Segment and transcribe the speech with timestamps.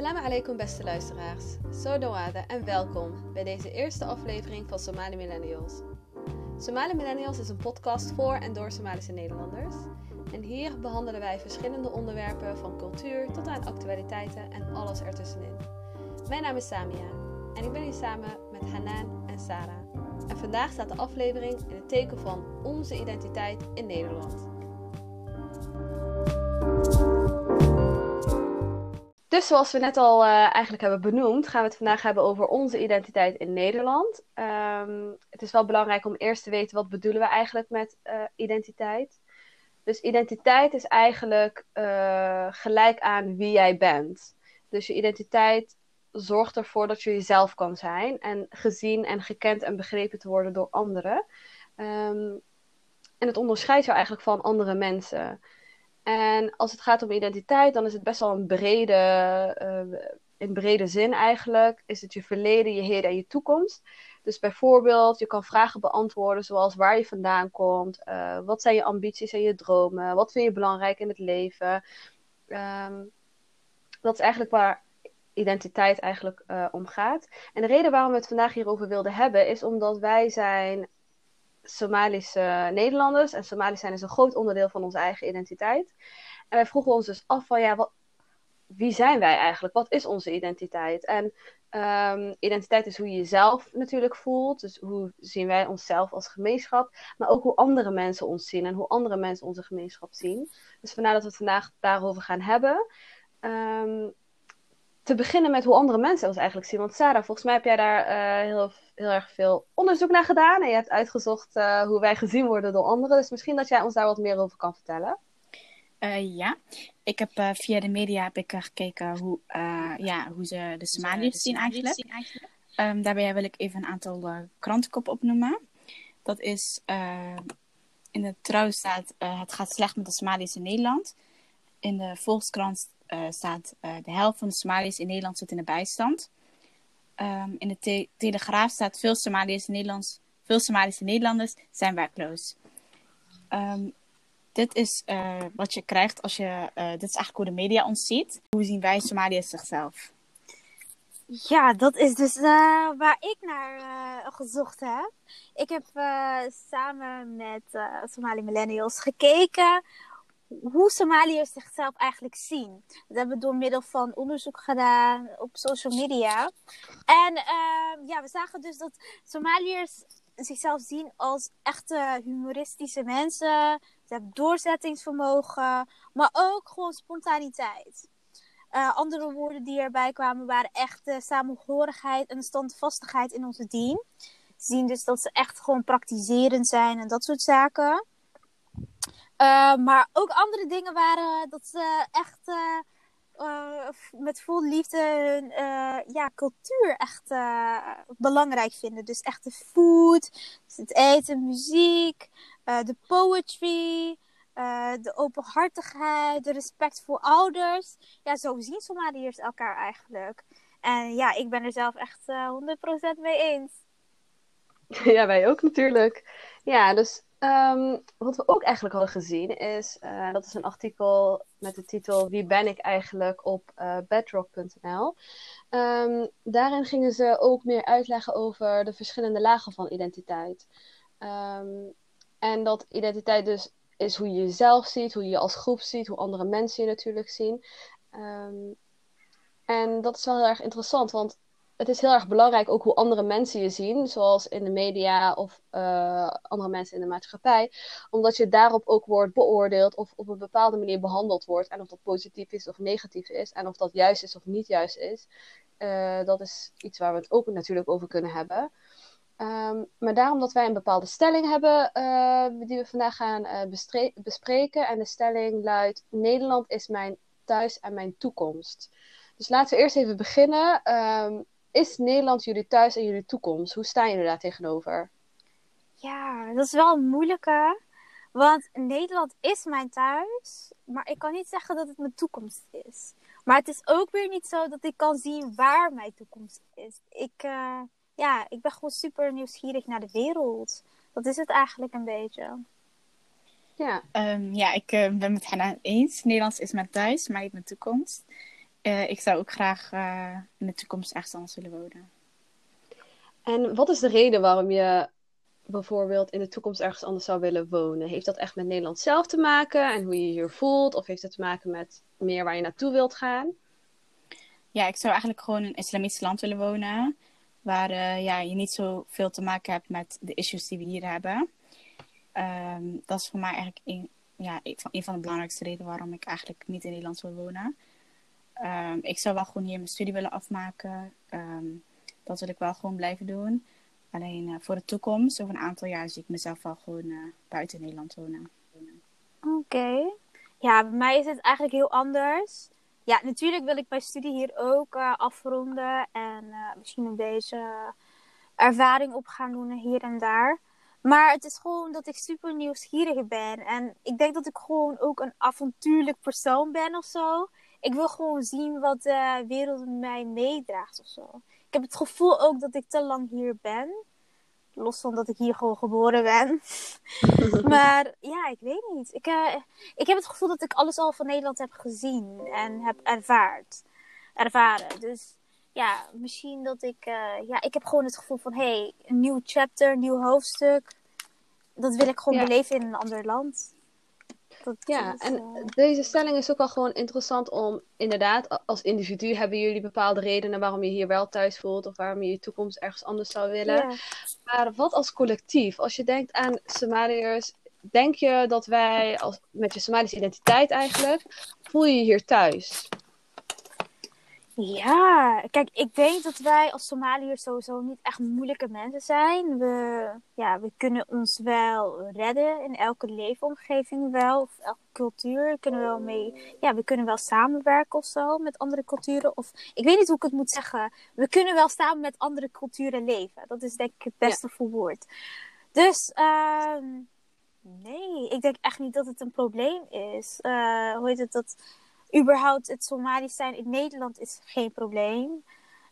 [0.00, 1.44] Assalamu alaikum beste luisteraars.
[1.70, 5.82] Sodawada en welkom bij deze eerste aflevering van Somali Millennials.
[6.58, 9.74] Somali Millennials is een podcast voor en door Somalische Nederlanders.
[10.32, 15.56] En hier behandelen wij verschillende onderwerpen van cultuur tot aan actualiteiten en alles ertussenin.
[16.28, 17.10] Mijn naam is Samia
[17.54, 19.84] en ik ben hier samen met Hanan en Sarah.
[20.28, 24.49] En vandaag staat de aflevering in het teken van onze identiteit in Nederland.
[29.40, 32.46] Dus zoals we net al uh, eigenlijk hebben benoemd, gaan we het vandaag hebben over
[32.46, 34.22] onze identiteit in Nederland.
[34.34, 38.22] Um, het is wel belangrijk om eerst te weten wat bedoelen we eigenlijk met uh,
[38.36, 39.20] identiteit.
[39.84, 44.36] Dus identiteit is eigenlijk uh, gelijk aan wie jij bent.
[44.68, 45.76] Dus je identiteit
[46.10, 50.52] zorgt ervoor dat je jezelf kan zijn en gezien en gekend en begrepen te worden
[50.52, 51.24] door anderen.
[51.76, 52.40] Um,
[53.18, 55.40] en het onderscheidt jou eigenlijk van andere mensen.
[56.10, 58.94] En als het gaat om identiteit, dan is het best wel een brede,
[59.62, 59.98] uh,
[60.36, 61.82] in brede zin eigenlijk.
[61.86, 63.82] Is het je verleden, je heden en je toekomst.
[64.22, 68.84] Dus bijvoorbeeld, je kan vragen beantwoorden zoals waar je vandaan komt, uh, wat zijn je
[68.84, 71.84] ambities en je dromen, wat vind je belangrijk in het leven.
[72.46, 73.10] Um,
[74.00, 74.82] dat is eigenlijk waar
[75.32, 77.28] identiteit eigenlijk uh, om gaat.
[77.52, 80.88] En de reden waarom we het vandaag hierover wilden hebben, is omdat wij zijn
[81.76, 83.32] Somalische Nederlanders.
[83.32, 85.94] En Somalisch zijn is een groot onderdeel van onze eigen identiteit.
[86.48, 87.92] En wij vroegen ons dus af van ja, wat,
[88.66, 89.74] wie zijn wij eigenlijk?
[89.74, 91.06] Wat is onze identiteit?
[91.06, 91.32] En
[91.70, 94.60] um, identiteit is hoe je jezelf natuurlijk voelt.
[94.60, 96.90] Dus hoe zien wij onszelf als gemeenschap.
[97.16, 100.50] Maar ook hoe andere mensen ons zien en hoe andere mensen onze gemeenschap zien.
[100.80, 102.86] Dus vandaar dat we het vandaag daarover gaan hebben.
[103.40, 104.14] Um,
[105.02, 106.80] te beginnen met hoe andere mensen ons eigenlijk zien.
[106.80, 110.62] Want Sarah, volgens mij heb jij daar uh, heel, heel erg veel onderzoek naar gedaan.
[110.62, 113.16] En je hebt uitgezocht uh, hoe wij gezien worden door anderen.
[113.16, 115.18] Dus misschien dat jij ons daar wat meer over kan vertellen.
[116.00, 116.56] Uh, ja,
[117.02, 119.38] ik heb via de media heb ik, gekeken hoe,
[119.96, 121.94] ja, hoe ze de Somaliërs zien eigenlijk.
[121.94, 122.86] Zien.
[122.86, 125.58] Um, daarbij wil ik even een aantal krantenkoppen opnoemen.
[126.22, 126.80] Dat is
[128.10, 131.16] in de trouw staat het gaat slecht met de Somaliërs in Nederland.
[131.80, 132.88] In de Volkskrant
[133.30, 136.30] staat uh, de helft van de Somaliërs in Nederland zit in de bijstand.
[137.16, 142.56] Um, in de te Telegraaf staat veel Somalische, Nederlands, veel Somalische Nederlanders zijn werkloos.
[143.48, 143.92] Um,
[144.52, 146.70] dit is uh, wat je krijgt als je.
[146.74, 148.40] dit is eigenlijk hoe de media ons ziet.
[148.50, 150.12] Hoe zien wij Somaliërs zichzelf?
[151.26, 152.40] Ja, dat is dus
[152.96, 155.12] waar ik naar gezocht heb.
[155.54, 155.86] Ik heb
[156.68, 157.62] samen met
[158.10, 159.82] Somali Millennials gekeken
[160.62, 162.84] hoe Somaliërs zichzelf eigenlijk zien.
[162.86, 166.50] Dat hebben we door middel van onderzoek gedaan op social media.
[167.04, 168.90] En uh, ja, we zagen dus dat
[169.24, 173.78] Somaliërs zichzelf zien als echte humoristische mensen.
[173.80, 178.08] Ze hebben doorzettingsvermogen, maar ook gewoon spontaniteit.
[178.72, 184.04] Uh, andere woorden die erbij kwamen waren echt samenhorigheid en standvastigheid in onze dien.
[184.56, 188.06] Ze zien dus dat ze echt gewoon praktiserend zijn en dat soort zaken.
[189.40, 192.78] Uh, maar ook andere dingen waren dat ze echt uh,
[193.36, 195.50] uh, met vol liefde hun
[196.12, 197.28] ja, cultuur echt
[198.16, 199.04] belangrijk vinden.
[199.04, 200.30] Dus echt de food,
[200.66, 202.28] dus het eten, muziek,
[202.64, 204.16] de poetry,
[205.00, 207.96] de openhartigheid, de respect voor ouders.
[208.22, 210.42] Ja, zo zien Somaliërs elkaar eigenlijk.
[210.80, 212.20] En ja, ik ben er zelf echt
[213.16, 213.72] 100% mee eens.
[215.14, 216.24] Ja, wij ook natuurlijk.
[216.62, 221.44] Ja, dus Um, wat we ook eigenlijk hadden gezien is, uh, dat is een artikel
[221.58, 225.06] met de titel Wie ben ik eigenlijk op uh, bedrock.nl.
[225.06, 225.14] Um,
[225.68, 230.66] ehm, daarin gingen ze ook meer uitleggen over de verschillende lagen van identiteit.
[231.18, 231.94] Um,
[232.38, 236.06] en dat identiteit dus is hoe je jezelf ziet, hoe je je als groep ziet,
[236.06, 237.64] hoe andere mensen je natuurlijk zien.
[239.64, 241.38] en dat is wel heel erg interessant, want
[241.80, 245.32] het is heel erg belangrijk ook hoe andere mensen je zien, zoals in de media
[245.32, 247.72] of uh, andere mensen in de maatschappij,
[248.10, 251.68] omdat je daarop ook wordt beoordeeld of op een bepaalde manier behandeld wordt.
[251.68, 254.66] En of dat positief is of negatief is, en of dat juist is of niet
[254.66, 255.26] juist is.
[255.78, 258.70] Uh, dat is iets waar we het ook natuurlijk over kunnen hebben.
[259.36, 263.68] Um, maar daarom dat wij een bepaalde stelling hebben uh, die we vandaag gaan
[264.14, 264.86] bespreken.
[264.86, 268.90] En de stelling luidt: Nederland is mijn thuis en mijn toekomst.
[269.36, 270.94] Dus laten we eerst even beginnen.
[270.94, 273.74] Um, is Nederland jullie thuis en jullie toekomst?
[273.74, 275.10] Hoe staan jullie daar tegenover?
[275.94, 277.80] Ja, dat is wel een moeilijke.
[278.32, 283.12] Want Nederland is mijn thuis, maar ik kan niet zeggen dat het mijn toekomst is.
[283.44, 287.00] Maar het is ook weer niet zo dat ik kan zien waar mijn toekomst is.
[287.08, 287.80] Ik, uh,
[288.14, 290.82] ja, ik ben gewoon super nieuwsgierig naar de wereld.
[291.12, 292.58] Dat is het eigenlijk een beetje.
[293.74, 296.24] Ja, um, ja ik uh, ben met Hanna eens.
[296.24, 298.24] Nederlands is mijn thuis, maar niet mijn toekomst.
[298.82, 299.92] Ik zou ook graag
[300.56, 302.10] in de toekomst ergens anders willen wonen.
[303.42, 305.08] En wat is de reden waarom je
[305.70, 308.08] bijvoorbeeld in de toekomst ergens anders zou willen wonen?
[308.08, 310.94] Heeft dat echt met Nederland zelf te maken en hoe je je hier voelt?
[310.94, 313.50] Of heeft het te maken met meer waar je naartoe wilt gaan?
[314.70, 317.16] Ja, ik zou eigenlijk gewoon in een islamitisch land willen wonen.
[317.60, 321.10] Waar uh, ja, je niet zoveel te maken hebt met de issues die we hier
[321.10, 321.50] hebben.
[322.32, 326.24] Ehm, dat is voor mij eigenlijk een, ja, een van de belangrijkste redenen waarom ik
[326.24, 327.76] eigenlijk niet in Nederland wil wonen.
[328.62, 331.14] Um, ik zou wel gewoon hier mijn studie willen afmaken.
[331.30, 331.84] Um,
[332.22, 333.66] dat wil ik wel gewoon blijven doen.
[334.10, 337.32] Alleen uh, voor de toekomst, over een aantal jaar, zie ik mezelf wel gewoon uh,
[337.48, 338.50] buiten Nederland wonen.
[339.40, 340.10] Oké.
[340.58, 342.68] Ja, bij mij is het eigenlijk heel anders.
[343.04, 346.08] Ja, natuurlijk wil ik mijn studie hier ook uh, afronden.
[346.12, 347.92] En misschien een beetje
[348.54, 350.60] ervaring op gaan doen hier en daar.
[351.00, 353.58] Maar het is gewoon dat ik super nieuwsgierig ben.
[353.58, 357.48] En ik denk dat ik gewoon ook een avontuurlijk persoon ben of zo.
[357.80, 361.30] Ik wil gewoon zien wat de wereld mij meedraagt of zo.
[361.46, 364.04] Ik heb het gevoel ook dat ik te lang hier ben.
[364.72, 366.60] Los van dat ik hier gewoon geboren ben.
[367.74, 369.14] maar ja, ik weet niet.
[369.14, 369.54] Ik, uh,
[369.94, 373.82] ik heb het gevoel dat ik alles al van Nederland heb gezien en heb ervaard.
[374.34, 375.00] Ervaren.
[375.00, 375.36] Dus
[375.72, 377.06] ja, misschien dat ik.
[377.06, 380.22] Uh, ja, ik heb gewoon het gevoel van: hé, hey, een nieuw chapter, een nieuw
[380.22, 380.92] hoofdstuk.
[381.74, 382.44] Dat wil ik gewoon ja.
[382.44, 383.74] beleven in een ander land
[384.78, 389.58] ja, en eh, deze stelling is ook wel gewoon interessant om, inderdaad, als individu hebben
[389.58, 393.04] jullie bepaalde redenen waarom je hier wel thuis voelt of waarom je je toekomst ergens
[393.04, 393.98] anders zou willen.
[394.44, 395.78] Maar wat als collectief?
[395.78, 401.22] Als je denkt aan Somaliërs, denk je dat wij als, met je Somalische identiteit eigenlijk,
[401.62, 402.88] voel je je hier thuis?
[404.60, 409.58] Ja, kijk, ik denk dat wij als Somaliërs sowieso niet echt moeilijke mensen zijn.
[409.58, 415.56] We, ja, we kunnen ons wel redden in elke leefomgeving wel, of elke cultuur.
[415.60, 419.36] Kunnen we wel mee, ja, we kunnen wel samenwerken of zo met andere culturen.
[419.36, 420.92] Of, ik weet niet hoe ik het moet zeggen.
[421.14, 423.42] We kunnen wel samen met andere culturen leven.
[423.48, 424.64] Dat is denk ik het beste ja.
[424.64, 425.06] woord.
[425.72, 426.76] Dus, uh,
[427.60, 430.38] nee, ik denk echt niet dat het een probleem is.
[430.42, 431.56] Uh, hoe heet het, dat
[432.16, 435.44] überhaupt het Somalisch zijn in Nederland is geen probleem.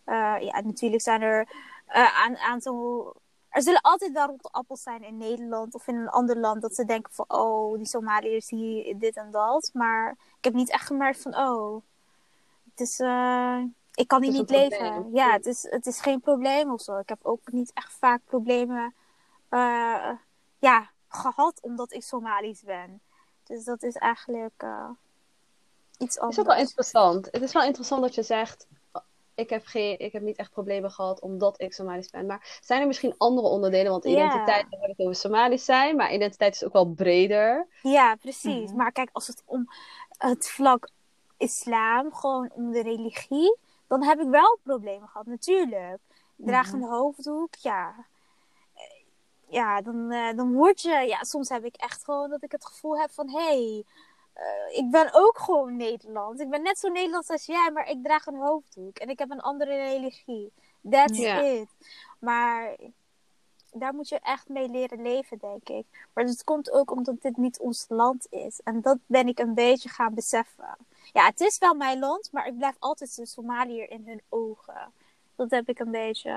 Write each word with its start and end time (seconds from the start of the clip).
Uh, 0.07 0.37
ja, 0.41 0.61
natuurlijk 0.61 1.03
zijn 1.03 1.23
er 1.23 1.49
uh, 1.89 2.25
een 2.27 2.37
aantal. 2.37 3.15
Er 3.49 3.63
zullen 3.63 3.81
altijd 3.81 4.13
wel 4.13 4.27
rotte 4.27 4.49
appels 4.49 4.83
zijn 4.83 5.05
in 5.05 5.17
Nederland 5.17 5.75
of 5.75 5.87
in 5.87 5.97
een 5.97 6.09
ander 6.09 6.37
land 6.37 6.63
dat 6.63 6.75
ze 6.75 6.85
denken 6.85 7.13
van 7.13 7.25
oh, 7.29 7.77
die 7.77 7.87
Somaliërs 7.87 8.51
hier 8.51 8.99
dit 8.99 9.17
en 9.17 9.31
dat. 9.31 9.71
Maar 9.73 10.11
ik 10.11 10.45
heb 10.45 10.55
niet 10.55 10.71
echt 10.71 10.87
gemerkt 10.87 11.23
van 11.23 11.37
oh, 11.37 11.83
het 12.71 12.81
is, 12.81 13.01
uh, 13.01 13.63
ik 13.95 14.09
kan 14.09 14.23
hier 14.23 14.33
niet 14.33 14.51
leven. 14.51 14.93
Probleem. 14.93 15.15
Ja, 15.15 15.33
het 15.33 15.47
is, 15.47 15.63
het 15.71 15.87
is 15.87 16.01
geen 16.01 16.21
probleem 16.21 16.73
of 16.73 16.81
zo. 16.81 16.99
Ik 16.99 17.09
heb 17.09 17.19
ook 17.23 17.53
niet 17.53 17.73
echt 17.75 17.93
vaak 17.93 18.21
problemen 18.25 18.95
ja, 20.59 20.91
gehad 21.09 21.61
omdat 21.61 21.93
ik 21.93 22.03
Somalisch 22.03 22.63
ben. 22.63 23.01
Dus 23.45 23.65
dat 23.65 23.83
is 23.83 23.95
eigenlijk 23.95 24.65
iets 25.99 26.19
anders. 26.19 26.37
Het 26.37 26.47
is 26.47 26.53
ook 26.53 26.57
wel 26.57 26.65
interessant. 26.67 27.29
Het 27.31 27.43
is 27.43 27.53
wel 27.53 27.63
interessant 27.65 28.03
dat 28.03 28.15
je 28.15 28.23
zegt, 28.23 28.67
ik 29.35 29.51
heb, 29.51 29.67
geen, 29.67 29.99
ik 29.99 30.13
heb 30.13 30.23
niet 30.23 30.37
echt 30.37 30.51
problemen 30.51 30.91
gehad 30.91 31.21
omdat 31.21 31.61
ik 31.61 31.73
Somalisch 31.73 32.11
ben. 32.11 32.27
Maar 32.27 32.59
zijn 32.63 32.81
er 32.81 32.87
misschien 32.87 33.15
andere 33.19 33.47
onderdelen? 33.47 33.91
Want 33.91 34.05
identiteit, 34.05 34.67
yeah. 34.71 34.83
we 34.83 34.89
het 34.89 34.99
over 34.99 35.15
Somalisch 35.15 35.65
zijn, 35.65 35.97
maar 35.97 36.15
identiteit 36.15 36.55
is 36.55 36.65
ook 36.65 36.73
wel 36.73 36.93
breder. 36.93 37.67
Ja, 37.83 38.15
precies. 38.15 38.61
Mm-hmm. 38.61 38.77
Maar 38.77 38.93
kijk, 38.93 39.11
als 39.13 39.27
het 39.27 39.43
om 39.45 39.69
het 40.09 40.49
vlak 40.49 40.89
islam, 41.37 42.15
gewoon 42.15 42.51
om 42.55 42.73
de 42.73 42.83
religie, 42.83 43.57
dan 43.87 44.03
heb 44.03 44.21
ik 44.21 44.29
wel 44.29 44.59
problemen 44.63 45.09
gehad, 45.09 45.27
natuurlijk. 45.27 45.99
Draag 46.37 46.73
een 46.73 46.85
hoofddoek, 46.85 47.55
ja. 47.55 47.95
Ja, 49.49 49.83
dan, 49.83 50.13
uh, 50.13 50.37
dan 50.37 50.53
word 50.53 50.81
je... 50.81 51.05
Ja, 51.07 51.23
soms 51.23 51.49
heb 51.49 51.65
ik 51.65 51.77
echt 51.77 52.05
gewoon 52.05 52.31
dat 52.31 52.43
ik 52.43 52.53
het 52.53 52.67
gevoel 52.67 52.99
heb 52.99 53.11
van... 53.11 53.29
Hé, 53.29 53.39
hey, 53.39 53.85
uh, 54.39 54.79
ik 54.79 54.91
ben 54.91 55.09
ook 55.13 55.39
gewoon 55.39 55.77
Nederlands. 55.77 56.41
Ik 56.41 56.51
ben 56.51 56.63
net 56.63 56.79
zo 56.79 56.89
Nederlands 56.89 57.29
als 57.29 57.47
jij, 57.47 57.71
maar 57.75 57.91
ik 57.91 58.03
draag 58.03 58.27
een 58.27 58.41
hoofddoek. 58.41 58.99
En 58.99 59.09
ik 59.09 59.19
heb 59.19 59.31
een 59.31 59.41
andere 59.41 59.77
religie. 59.77 60.53
That's 60.91 61.19
ja. 61.19 61.41
it. 61.43 61.69
Maar 62.19 62.77
daar 63.73 63.95
moet 63.95 64.09
je 64.09 64.19
echt 64.23 64.49
mee 64.49 64.69
leren 64.69 65.03
leven, 65.03 65.39
denk 65.39 65.69
ik. 65.69 65.87
Maar 66.13 66.25
het 66.25 66.45
komt 66.45 66.71
ook 66.71 66.91
omdat 66.91 67.23
dit 67.23 67.37
niet 67.37 67.59
ons 67.59 67.85
land 67.89 68.27
is. 68.31 68.61
En 68.65 68.81
dat 68.81 68.99
ben 69.07 69.29
ik 69.29 69.39
een 69.39 69.55
beetje 69.55 69.89
gaan 69.89 70.15
beseffen. 70.15 70.77
Ja, 71.13 71.27
het 71.27 71.41
is 71.41 71.59
wel 71.59 71.75
mijn 71.75 71.99
land, 71.99 72.33
maar 72.33 72.47
ik 72.47 72.57
blijf 72.57 72.77
altijd 72.79 73.19
een 73.19 73.27
Somaliër 73.27 73.91
in 73.91 74.03
hun 74.07 74.23
ogen. 74.29 74.93
Dat 75.37 75.51
heb 75.51 75.69
ik 75.69 75.79
een 75.79 75.91
beetje. 75.91 76.31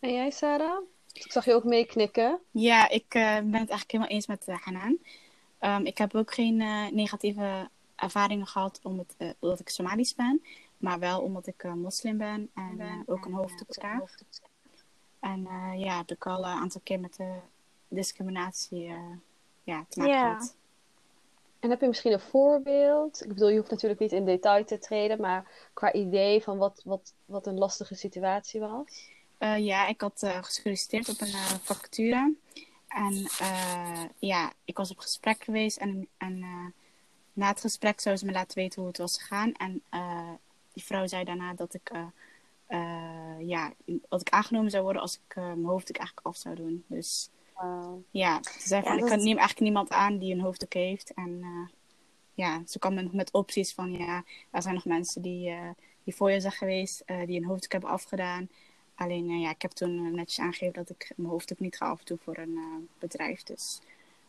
En 0.00 0.12
jij, 0.12 0.30
Sarah? 0.30 0.78
Ik 1.12 1.32
zag 1.32 1.44
je 1.44 1.54
ook 1.54 1.64
meeknikken. 1.64 2.38
Ja, 2.50 2.88
ik 2.88 3.14
uh, 3.14 3.22
ben 3.22 3.44
het 3.44 3.52
eigenlijk 3.52 3.90
helemaal 3.90 4.12
eens 4.12 4.26
met 4.26 4.48
uh, 4.48 4.56
Hanan. 4.58 4.98
Um, 5.60 5.86
ik 5.86 5.98
heb 5.98 6.14
ook 6.14 6.34
geen 6.34 6.60
uh, 6.60 6.88
negatieve 6.90 7.68
ervaringen 7.94 8.46
gehad 8.46 8.80
omdat, 8.82 9.14
uh, 9.18 9.30
omdat 9.38 9.60
ik 9.60 9.68
Somalisch 9.68 10.14
ben. 10.14 10.42
Maar 10.76 10.98
wel 10.98 11.20
omdat 11.20 11.46
ik 11.46 11.62
uh, 11.62 11.72
moslim 11.72 12.18
ben 12.18 12.50
en 12.54 13.02
ook 13.06 13.24
een 13.24 13.32
hoofddoek 13.32 13.68
draag. 13.68 14.14
En 15.20 15.48
ja, 15.78 15.96
heb 15.96 16.10
ik 16.10 16.26
al 16.26 16.38
een 16.38 16.58
aantal 16.58 16.80
keer 16.84 17.00
met 17.00 17.16
de 17.16 17.34
discriminatie 17.88 18.92
ja, 19.64 19.84
te 19.88 19.98
maken 19.98 20.14
yeah. 20.14 20.30
gehad. 20.30 20.56
En 21.58 21.70
heb 21.70 21.80
je 21.80 21.86
misschien 21.86 22.12
een 22.12 22.20
voorbeeld? 22.20 23.22
Ik 23.22 23.28
bedoel, 23.28 23.48
je 23.48 23.58
hoeft 23.58 23.70
natuurlijk 23.70 24.00
niet 24.00 24.12
in 24.12 24.24
detail 24.24 24.64
te 24.64 24.78
treden, 24.78 25.20
maar 25.20 25.68
qua 25.74 25.92
idee 25.92 26.42
van 26.42 26.58
wat, 26.58 26.82
wat, 26.84 27.14
wat 27.24 27.46
een 27.46 27.58
lastige 27.58 27.94
situatie 27.94 28.60
was? 28.60 29.08
ja, 29.38 29.86
ik 29.86 30.00
had 30.00 30.26
gesolliciteerd 30.40 31.08
op 31.08 31.20
een 31.20 31.32
vacature. 31.62 32.34
En 32.90 33.14
uh, 33.40 34.04
ja, 34.18 34.52
ik 34.64 34.76
was 34.76 34.90
op 34.90 34.98
gesprek 34.98 35.44
geweest 35.44 35.76
en, 35.76 36.08
en 36.16 36.36
uh, 36.38 36.66
na 37.32 37.48
het 37.48 37.60
gesprek 37.60 38.00
zou 38.00 38.16
ze 38.16 38.24
me 38.24 38.32
laten 38.32 38.58
weten 38.58 38.78
hoe 38.80 38.88
het 38.88 38.98
was 38.98 39.18
gegaan. 39.18 39.52
En 39.52 39.82
uh, 39.90 40.30
die 40.72 40.84
vrouw 40.84 41.06
zei 41.06 41.24
daarna 41.24 41.54
dat 41.54 41.74
ik, 41.74 41.92
ja, 43.38 43.72
dat 44.08 44.20
ik 44.20 44.28
aangenomen 44.28 44.70
zou 44.70 44.82
worden 44.82 45.02
als 45.02 45.14
ik 45.14 45.34
mijn 45.34 45.64
hoofddoek 45.64 45.96
eigenlijk 45.96 46.26
af 46.26 46.36
zou 46.36 46.54
doen. 46.54 46.84
Dus 46.86 47.30
wow. 47.54 48.02
ja, 48.10 48.42
ze 48.42 48.68
zei 48.68 48.82
van, 48.82 48.96
ja, 48.96 49.02
ik 49.02 49.08
kan, 49.08 49.18
neem 49.18 49.36
eigenlijk 49.36 49.60
niemand 49.60 49.90
aan 49.90 50.18
die 50.18 50.34
een 50.34 50.40
hoofddoek 50.40 50.72
heeft. 50.72 51.14
En 51.14 51.42
ja, 52.34 52.62
ze 52.66 52.78
kwam 52.78 52.94
met, 52.94 53.12
met 53.12 53.32
opties 53.32 53.74
van, 53.74 53.92
ja, 53.92 54.24
er 54.50 54.62
zijn 54.62 54.74
nog 54.74 54.84
mensen 54.84 55.22
die, 55.22 55.54
die 56.04 56.14
voor 56.14 56.30
je 56.30 56.40
zijn 56.40 56.52
geweest, 56.52 57.02
die 57.26 57.40
een 57.40 57.46
hoofddoek 57.46 57.72
hebben 57.72 57.90
afgedaan. 57.90 58.48
Alleen 59.00 59.30
uh, 59.30 59.40
ja, 59.40 59.50
ik 59.50 59.62
heb 59.62 59.70
toen 59.70 59.98
uh, 59.98 60.12
netjes 60.12 60.40
aangegeven 60.40 60.74
dat 60.74 60.90
ik 60.90 61.12
mijn 61.16 61.28
hoofd 61.28 61.52
ook 61.52 61.58
niet 61.58 61.76
ga 61.76 61.86
afdoen 61.86 62.18
voor 62.24 62.38
een 62.38 62.50
uh, 62.50 62.62
bedrijf. 62.98 63.42
Dus 63.42 63.80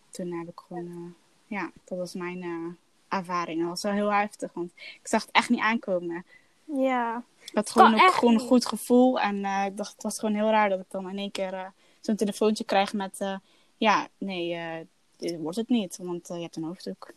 toen 0.10 0.32
heb 0.32 0.48
ik 0.48 0.62
gewoon, 0.68 1.16
ja, 1.48 1.72
dat 1.84 1.98
was 1.98 2.14
mijn 2.14 2.78
ervaring. 3.08 3.60
Dat 3.60 3.70
was 3.70 3.84
wel 3.84 3.92
heel 3.92 4.14
heftig, 4.14 4.54
want 4.54 4.72
ik 4.76 5.08
zag 5.08 5.22
het 5.22 5.32
echt 5.32 5.50
niet 5.50 5.60
aankomen. 5.60 6.26
Ja. 6.64 7.24
Ik 7.42 7.52
had 7.54 7.70
gewoon, 7.70 7.94
ook, 7.94 8.12
gewoon 8.12 8.34
een 8.34 8.40
goed 8.40 8.66
gevoel. 8.66 9.20
En 9.20 9.46
ik 9.66 9.78
dacht, 9.78 9.94
het 9.94 10.04
was 10.04 10.20
gewoon 10.20 10.36
heel 10.36 10.50
raar 10.50 10.70
dat 10.70 10.80
ik 10.80 10.92
dan 10.92 11.10
in 11.10 11.18
één 11.18 11.32
keer 11.32 11.72
zo'n 12.00 12.16
telefoontje 12.16 12.64
krijg 12.64 12.94
met... 12.94 13.40
ja, 13.78 14.08
nee, 14.18 14.58
dit 15.18 15.40
wordt 15.40 15.58
het 15.58 15.70
niet, 15.70 15.98
want 16.02 16.28
je 16.28 16.34
hebt 16.34 16.56
een 16.56 16.64
hoofddoek. 16.64 17.14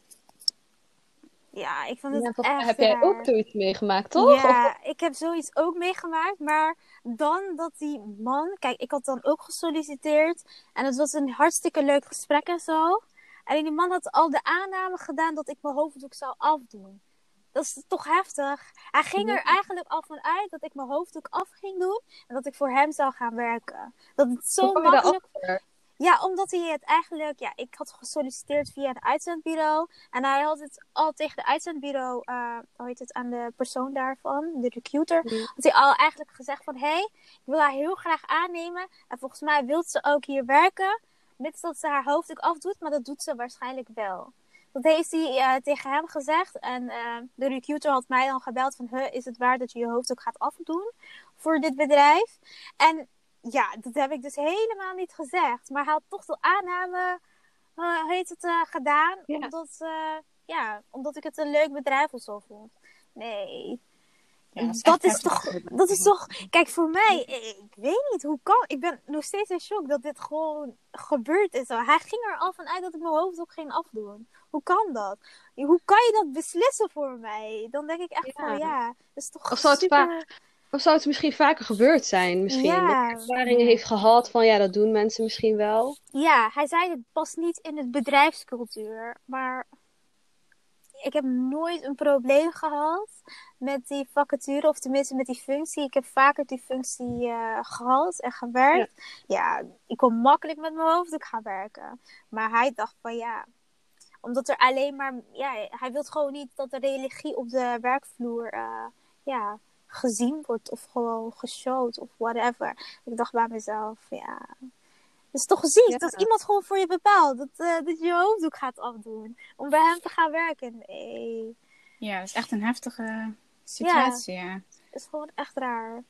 Ja, 1.54 1.84
ik 1.84 1.98
vond 1.98 2.14
het 2.14 2.36
Ja, 2.36 2.58
echt 2.58 2.66
heb 2.66 2.78
jij 2.78 3.02
ook 3.02 3.24
zoiets 3.24 3.52
meegemaakt, 3.52 4.10
toch? 4.10 4.42
Ja, 4.42 4.82
ik 4.82 5.00
heb 5.00 5.14
zoiets 5.14 5.56
ook 5.56 5.76
meegemaakt. 5.76 6.38
Maar 6.38 6.76
dan 7.02 7.42
dat 7.56 7.72
die 7.78 8.00
man... 8.18 8.56
Kijk, 8.58 8.80
ik 8.80 8.90
had 8.90 9.04
dan 9.04 9.18
ook 9.22 9.42
gesolliciteerd. 9.42 10.42
En 10.72 10.84
het 10.84 10.96
was 10.96 11.12
een 11.12 11.30
hartstikke 11.30 11.84
leuk 11.84 12.04
gesprek 12.04 12.46
en 12.46 12.58
zo. 12.58 13.02
En 13.44 13.62
die 13.62 13.72
man 13.72 13.90
had 13.90 14.10
al 14.10 14.30
de 14.30 14.42
aanname 14.42 14.98
gedaan 14.98 15.34
dat 15.34 15.48
ik 15.48 15.56
mijn 15.60 15.74
hoofddoek 15.74 16.14
zou 16.14 16.34
afdoen. 16.38 17.00
Dat 17.52 17.62
is 17.62 17.84
toch 17.88 18.04
heftig? 18.04 18.72
Hij 18.90 19.02
ging 19.02 19.28
er 19.28 19.42
eigenlijk 19.42 19.88
al 19.88 20.02
van 20.06 20.24
uit 20.24 20.50
dat 20.50 20.64
ik 20.64 20.74
mijn 20.74 20.88
hoofddoek 20.88 21.26
af 21.30 21.48
ging 21.60 21.80
doen. 21.80 22.00
En 22.26 22.34
dat 22.34 22.46
ik 22.46 22.54
voor 22.54 22.70
hem 22.70 22.92
zou 22.92 23.12
gaan 23.12 23.34
werken. 23.34 23.94
Dat 24.14 24.28
het 24.28 24.46
zo 24.52 24.66
Hoe 24.66 24.82
makkelijk... 24.82 25.28
Ja, 25.96 26.22
omdat 26.22 26.50
hij 26.50 26.70
het 26.70 26.82
eigenlijk... 26.82 27.38
Ja, 27.38 27.52
ik 27.54 27.74
had 27.74 27.92
gesolliciteerd 27.92 28.70
via 28.72 28.88
een 28.88 29.04
uitzendbureau. 29.04 29.88
En 30.10 30.24
hij 30.24 30.42
had 30.42 30.60
het 30.60 30.84
al 30.92 31.12
tegen 31.12 31.36
de 31.36 31.46
uitzendbureau... 31.46 32.22
eh 32.24 32.58
hoe 32.76 32.86
heet 32.86 32.98
het? 32.98 33.12
Aan 33.12 33.30
de 33.30 33.52
persoon 33.56 33.92
daarvan, 33.92 34.52
de 34.54 34.68
recruiter. 34.68 35.22
Had 35.54 35.62
hij 35.64 35.72
al 35.72 35.94
eigenlijk 35.94 36.30
gezegd 36.30 36.64
van... 36.64 36.76
Hé, 36.76 36.88
hey, 36.88 37.08
ik 37.12 37.42
wil 37.44 37.60
haar 37.60 37.70
heel 37.70 37.94
graag 37.94 38.26
aannemen. 38.26 38.88
En 39.08 39.18
volgens 39.18 39.40
mij 39.40 39.64
wil 39.64 39.82
ze 39.82 39.98
ook 40.02 40.24
hier 40.24 40.44
werken. 40.44 41.00
Mits 41.36 41.60
dat 41.60 41.78
ze 41.78 41.88
haar 41.88 42.04
hoofddoek 42.04 42.38
afdoet. 42.38 42.80
Maar 42.80 42.90
dat 42.90 43.04
doet 43.04 43.22
ze 43.22 43.34
waarschijnlijk 43.34 43.88
wel. 43.94 44.32
Dat 44.72 44.84
heeft 44.84 45.10
hij 45.10 45.38
eh, 45.38 45.54
tegen 45.62 45.90
hem 45.90 46.08
gezegd. 46.08 46.58
En 46.58 46.88
eh, 46.88 47.16
de 47.34 47.48
recruiter 47.48 47.90
had 47.90 48.08
mij 48.08 48.26
dan 48.26 48.40
gebeld 48.40 48.76
van... 48.76 48.88
Huh, 48.90 49.12
is 49.12 49.24
het 49.24 49.36
waar 49.36 49.58
dat 49.58 49.72
je 49.72 49.78
je 49.78 49.88
hoofddoek 49.88 50.22
gaat 50.22 50.38
afdoen 50.38 50.92
voor 51.36 51.58
dit 51.58 51.76
bedrijf? 51.76 52.38
En 52.76 53.08
ja, 53.50 53.76
dat 53.80 53.94
heb 53.94 54.10
ik 54.12 54.22
dus 54.22 54.34
helemaal 54.34 54.94
niet 54.94 55.14
gezegd. 55.14 55.70
Maar 55.70 55.84
hij 55.84 55.92
had 55.92 56.02
toch 56.08 56.24
de 56.24 56.36
aanname, 56.40 57.20
hoe 57.74 58.04
heet 58.08 58.28
het, 58.28 58.44
eh, 58.44 58.60
gedaan. 58.64 59.18
Ja. 59.26 59.34
Omdat, 59.36 59.76
eh, 59.78 60.16
ja, 60.44 60.82
omdat 60.90 61.16
ik 61.16 61.22
het 61.22 61.38
een 61.38 61.50
leuk 61.50 61.72
bedrijf 61.72 62.12
of 62.12 62.22
zo 62.22 62.38
vond. 62.38 62.72
Nee. 63.12 63.80
Ja, 64.52 64.66
dat 64.66 64.74
is 64.74 64.82
dat, 64.82 65.04
echt 65.04 65.14
is 65.14 65.20
toch, 65.20 65.62
dat 65.62 65.90
is 65.90 66.02
toch... 66.02 66.26
Kijk, 66.50 66.68
voor 66.68 66.88
mij, 66.88 67.24
ik, 67.26 67.56
ik 67.56 67.74
weet 67.74 68.08
niet 68.12 68.22
hoe 68.22 68.38
kan... 68.42 68.64
Ik 68.66 68.80
ben 68.80 69.00
nog 69.06 69.24
steeds 69.24 69.50
in 69.50 69.60
shock 69.60 69.88
dat 69.88 70.02
dit 70.02 70.20
gewoon 70.20 70.76
gebeurd 70.90 71.54
is. 71.54 71.68
Hij 71.68 71.98
ging 71.98 72.24
er 72.24 72.36
al 72.38 72.52
van 72.52 72.68
uit 72.68 72.82
dat 72.82 72.94
ik 72.94 73.00
mijn 73.00 73.14
hoofddoek 73.14 73.52
ging 73.52 73.72
afdoen. 73.72 74.28
Hoe 74.50 74.62
kan 74.62 74.92
dat? 74.92 75.18
Hoe 75.54 75.80
kan 75.84 75.98
je 75.98 76.12
dat 76.12 76.32
beslissen 76.32 76.90
voor 76.90 77.18
mij? 77.18 77.68
Dan 77.70 77.86
denk 77.86 78.00
ik 78.00 78.10
echt 78.10 78.26
Ja. 78.26 78.32
van, 78.32 78.58
ja, 78.58 78.86
dat 78.86 78.96
is 79.14 79.30
toch 79.30 79.58
super... 79.58 80.26
Of 80.74 80.80
zou 80.80 80.96
het 80.96 81.06
misschien 81.06 81.32
vaker 81.32 81.64
gebeurd 81.64 82.04
zijn? 82.04 82.42
Misschien 82.42 82.64
Ja. 82.64 83.08
dat 83.08 83.20
ervaringen 83.20 83.66
heeft 83.66 83.84
gehad 83.84 84.30
van 84.30 84.46
ja, 84.46 84.58
dat 84.58 84.72
doen 84.72 84.92
mensen 84.92 85.24
misschien 85.24 85.56
wel. 85.56 85.96
Ja, 86.04 86.50
hij 86.52 86.66
zei 86.66 86.90
het 86.90 87.00
past 87.12 87.36
niet 87.36 87.58
in 87.58 87.76
het 87.76 87.90
bedrijfscultuur. 87.90 89.16
Maar 89.24 89.66
ik 91.02 91.12
heb 91.12 91.24
nooit 91.24 91.84
een 91.84 91.94
probleem 91.94 92.52
gehad 92.52 93.08
met 93.58 93.88
die 93.88 94.08
vacature. 94.12 94.68
Of 94.68 94.78
tenminste 94.78 95.14
met 95.14 95.26
die 95.26 95.40
functie. 95.40 95.84
Ik 95.84 95.94
heb 95.94 96.04
vaker 96.04 96.46
die 96.46 96.62
functie 96.64 97.28
eh, 97.28 97.58
gehad 97.60 98.20
en 98.20 98.32
gewerkt. 98.32 99.22
Ja. 99.26 99.62
ik 99.86 99.96
kon 99.96 100.14
makkelijk 100.14 100.58
met 100.58 100.74
mijn 100.74 100.88
hoofd 100.88 101.24
gaan 101.24 101.42
werken. 101.42 102.00
Maar 102.28 102.50
hij 102.50 102.72
dacht 102.74 102.96
van 103.00 103.16
ja, 103.16 103.46
omdat 104.20 104.48
er 104.48 104.56
alleen 104.56 104.96
maar... 104.96 105.14
Ja, 105.32 105.68
hij 105.70 105.92
wil 105.92 106.02
gewoon 106.02 106.32
niet 106.32 106.50
dat 106.54 106.70
de 106.70 106.78
religie 106.78 107.36
op 107.36 107.48
de 107.48 107.78
werkvloer 107.80 108.52
eh, 108.52 108.86
ja, 109.22 109.58
gezien 109.94 110.42
wordt. 110.46 110.70
Of 110.70 110.84
gewoon 110.92 111.32
geshowd 111.36 111.98
of 111.98 112.08
whatever. 112.16 112.98
Ik 113.04 113.16
dacht 113.16 113.32
bij 113.32 113.46
mezelf, 113.48 113.98
ja... 114.10 114.38
Het 115.30 115.42
is 115.42 115.48
toch 115.48 115.64
ziek 115.66 115.88
Ja. 115.90 115.96
dat 115.98 116.20
iemand 116.20 116.42
gewoon 116.44 116.62
voor 116.62 116.78
je 116.78 116.86
bepaalt 116.86 117.38
dat, 117.38 117.48
eh, 117.56 117.74
dat 117.84 117.98
je 117.98 118.04
je 118.04 118.12
hoofddoek 118.14 118.56
gaat 118.56 118.78
afdoen. 118.78 119.38
Om 119.56 119.68
bij 119.70 119.80
hem 119.80 120.00
te 120.00 120.08
gaan 120.08 120.30
werken. 120.30 120.82
Nee, 120.86 121.56
Ja, 121.98 122.18
dat 122.18 122.28
is 122.28 122.34
echt 122.34 122.50
een 122.52 122.62
heftige 122.62 123.32
situatie, 123.64 124.34
ja. 124.34 124.52
dat 124.90 125.00
is 125.00 125.06
gewoon 125.10 125.30
echt 125.34 125.56
raar. 125.56 126.02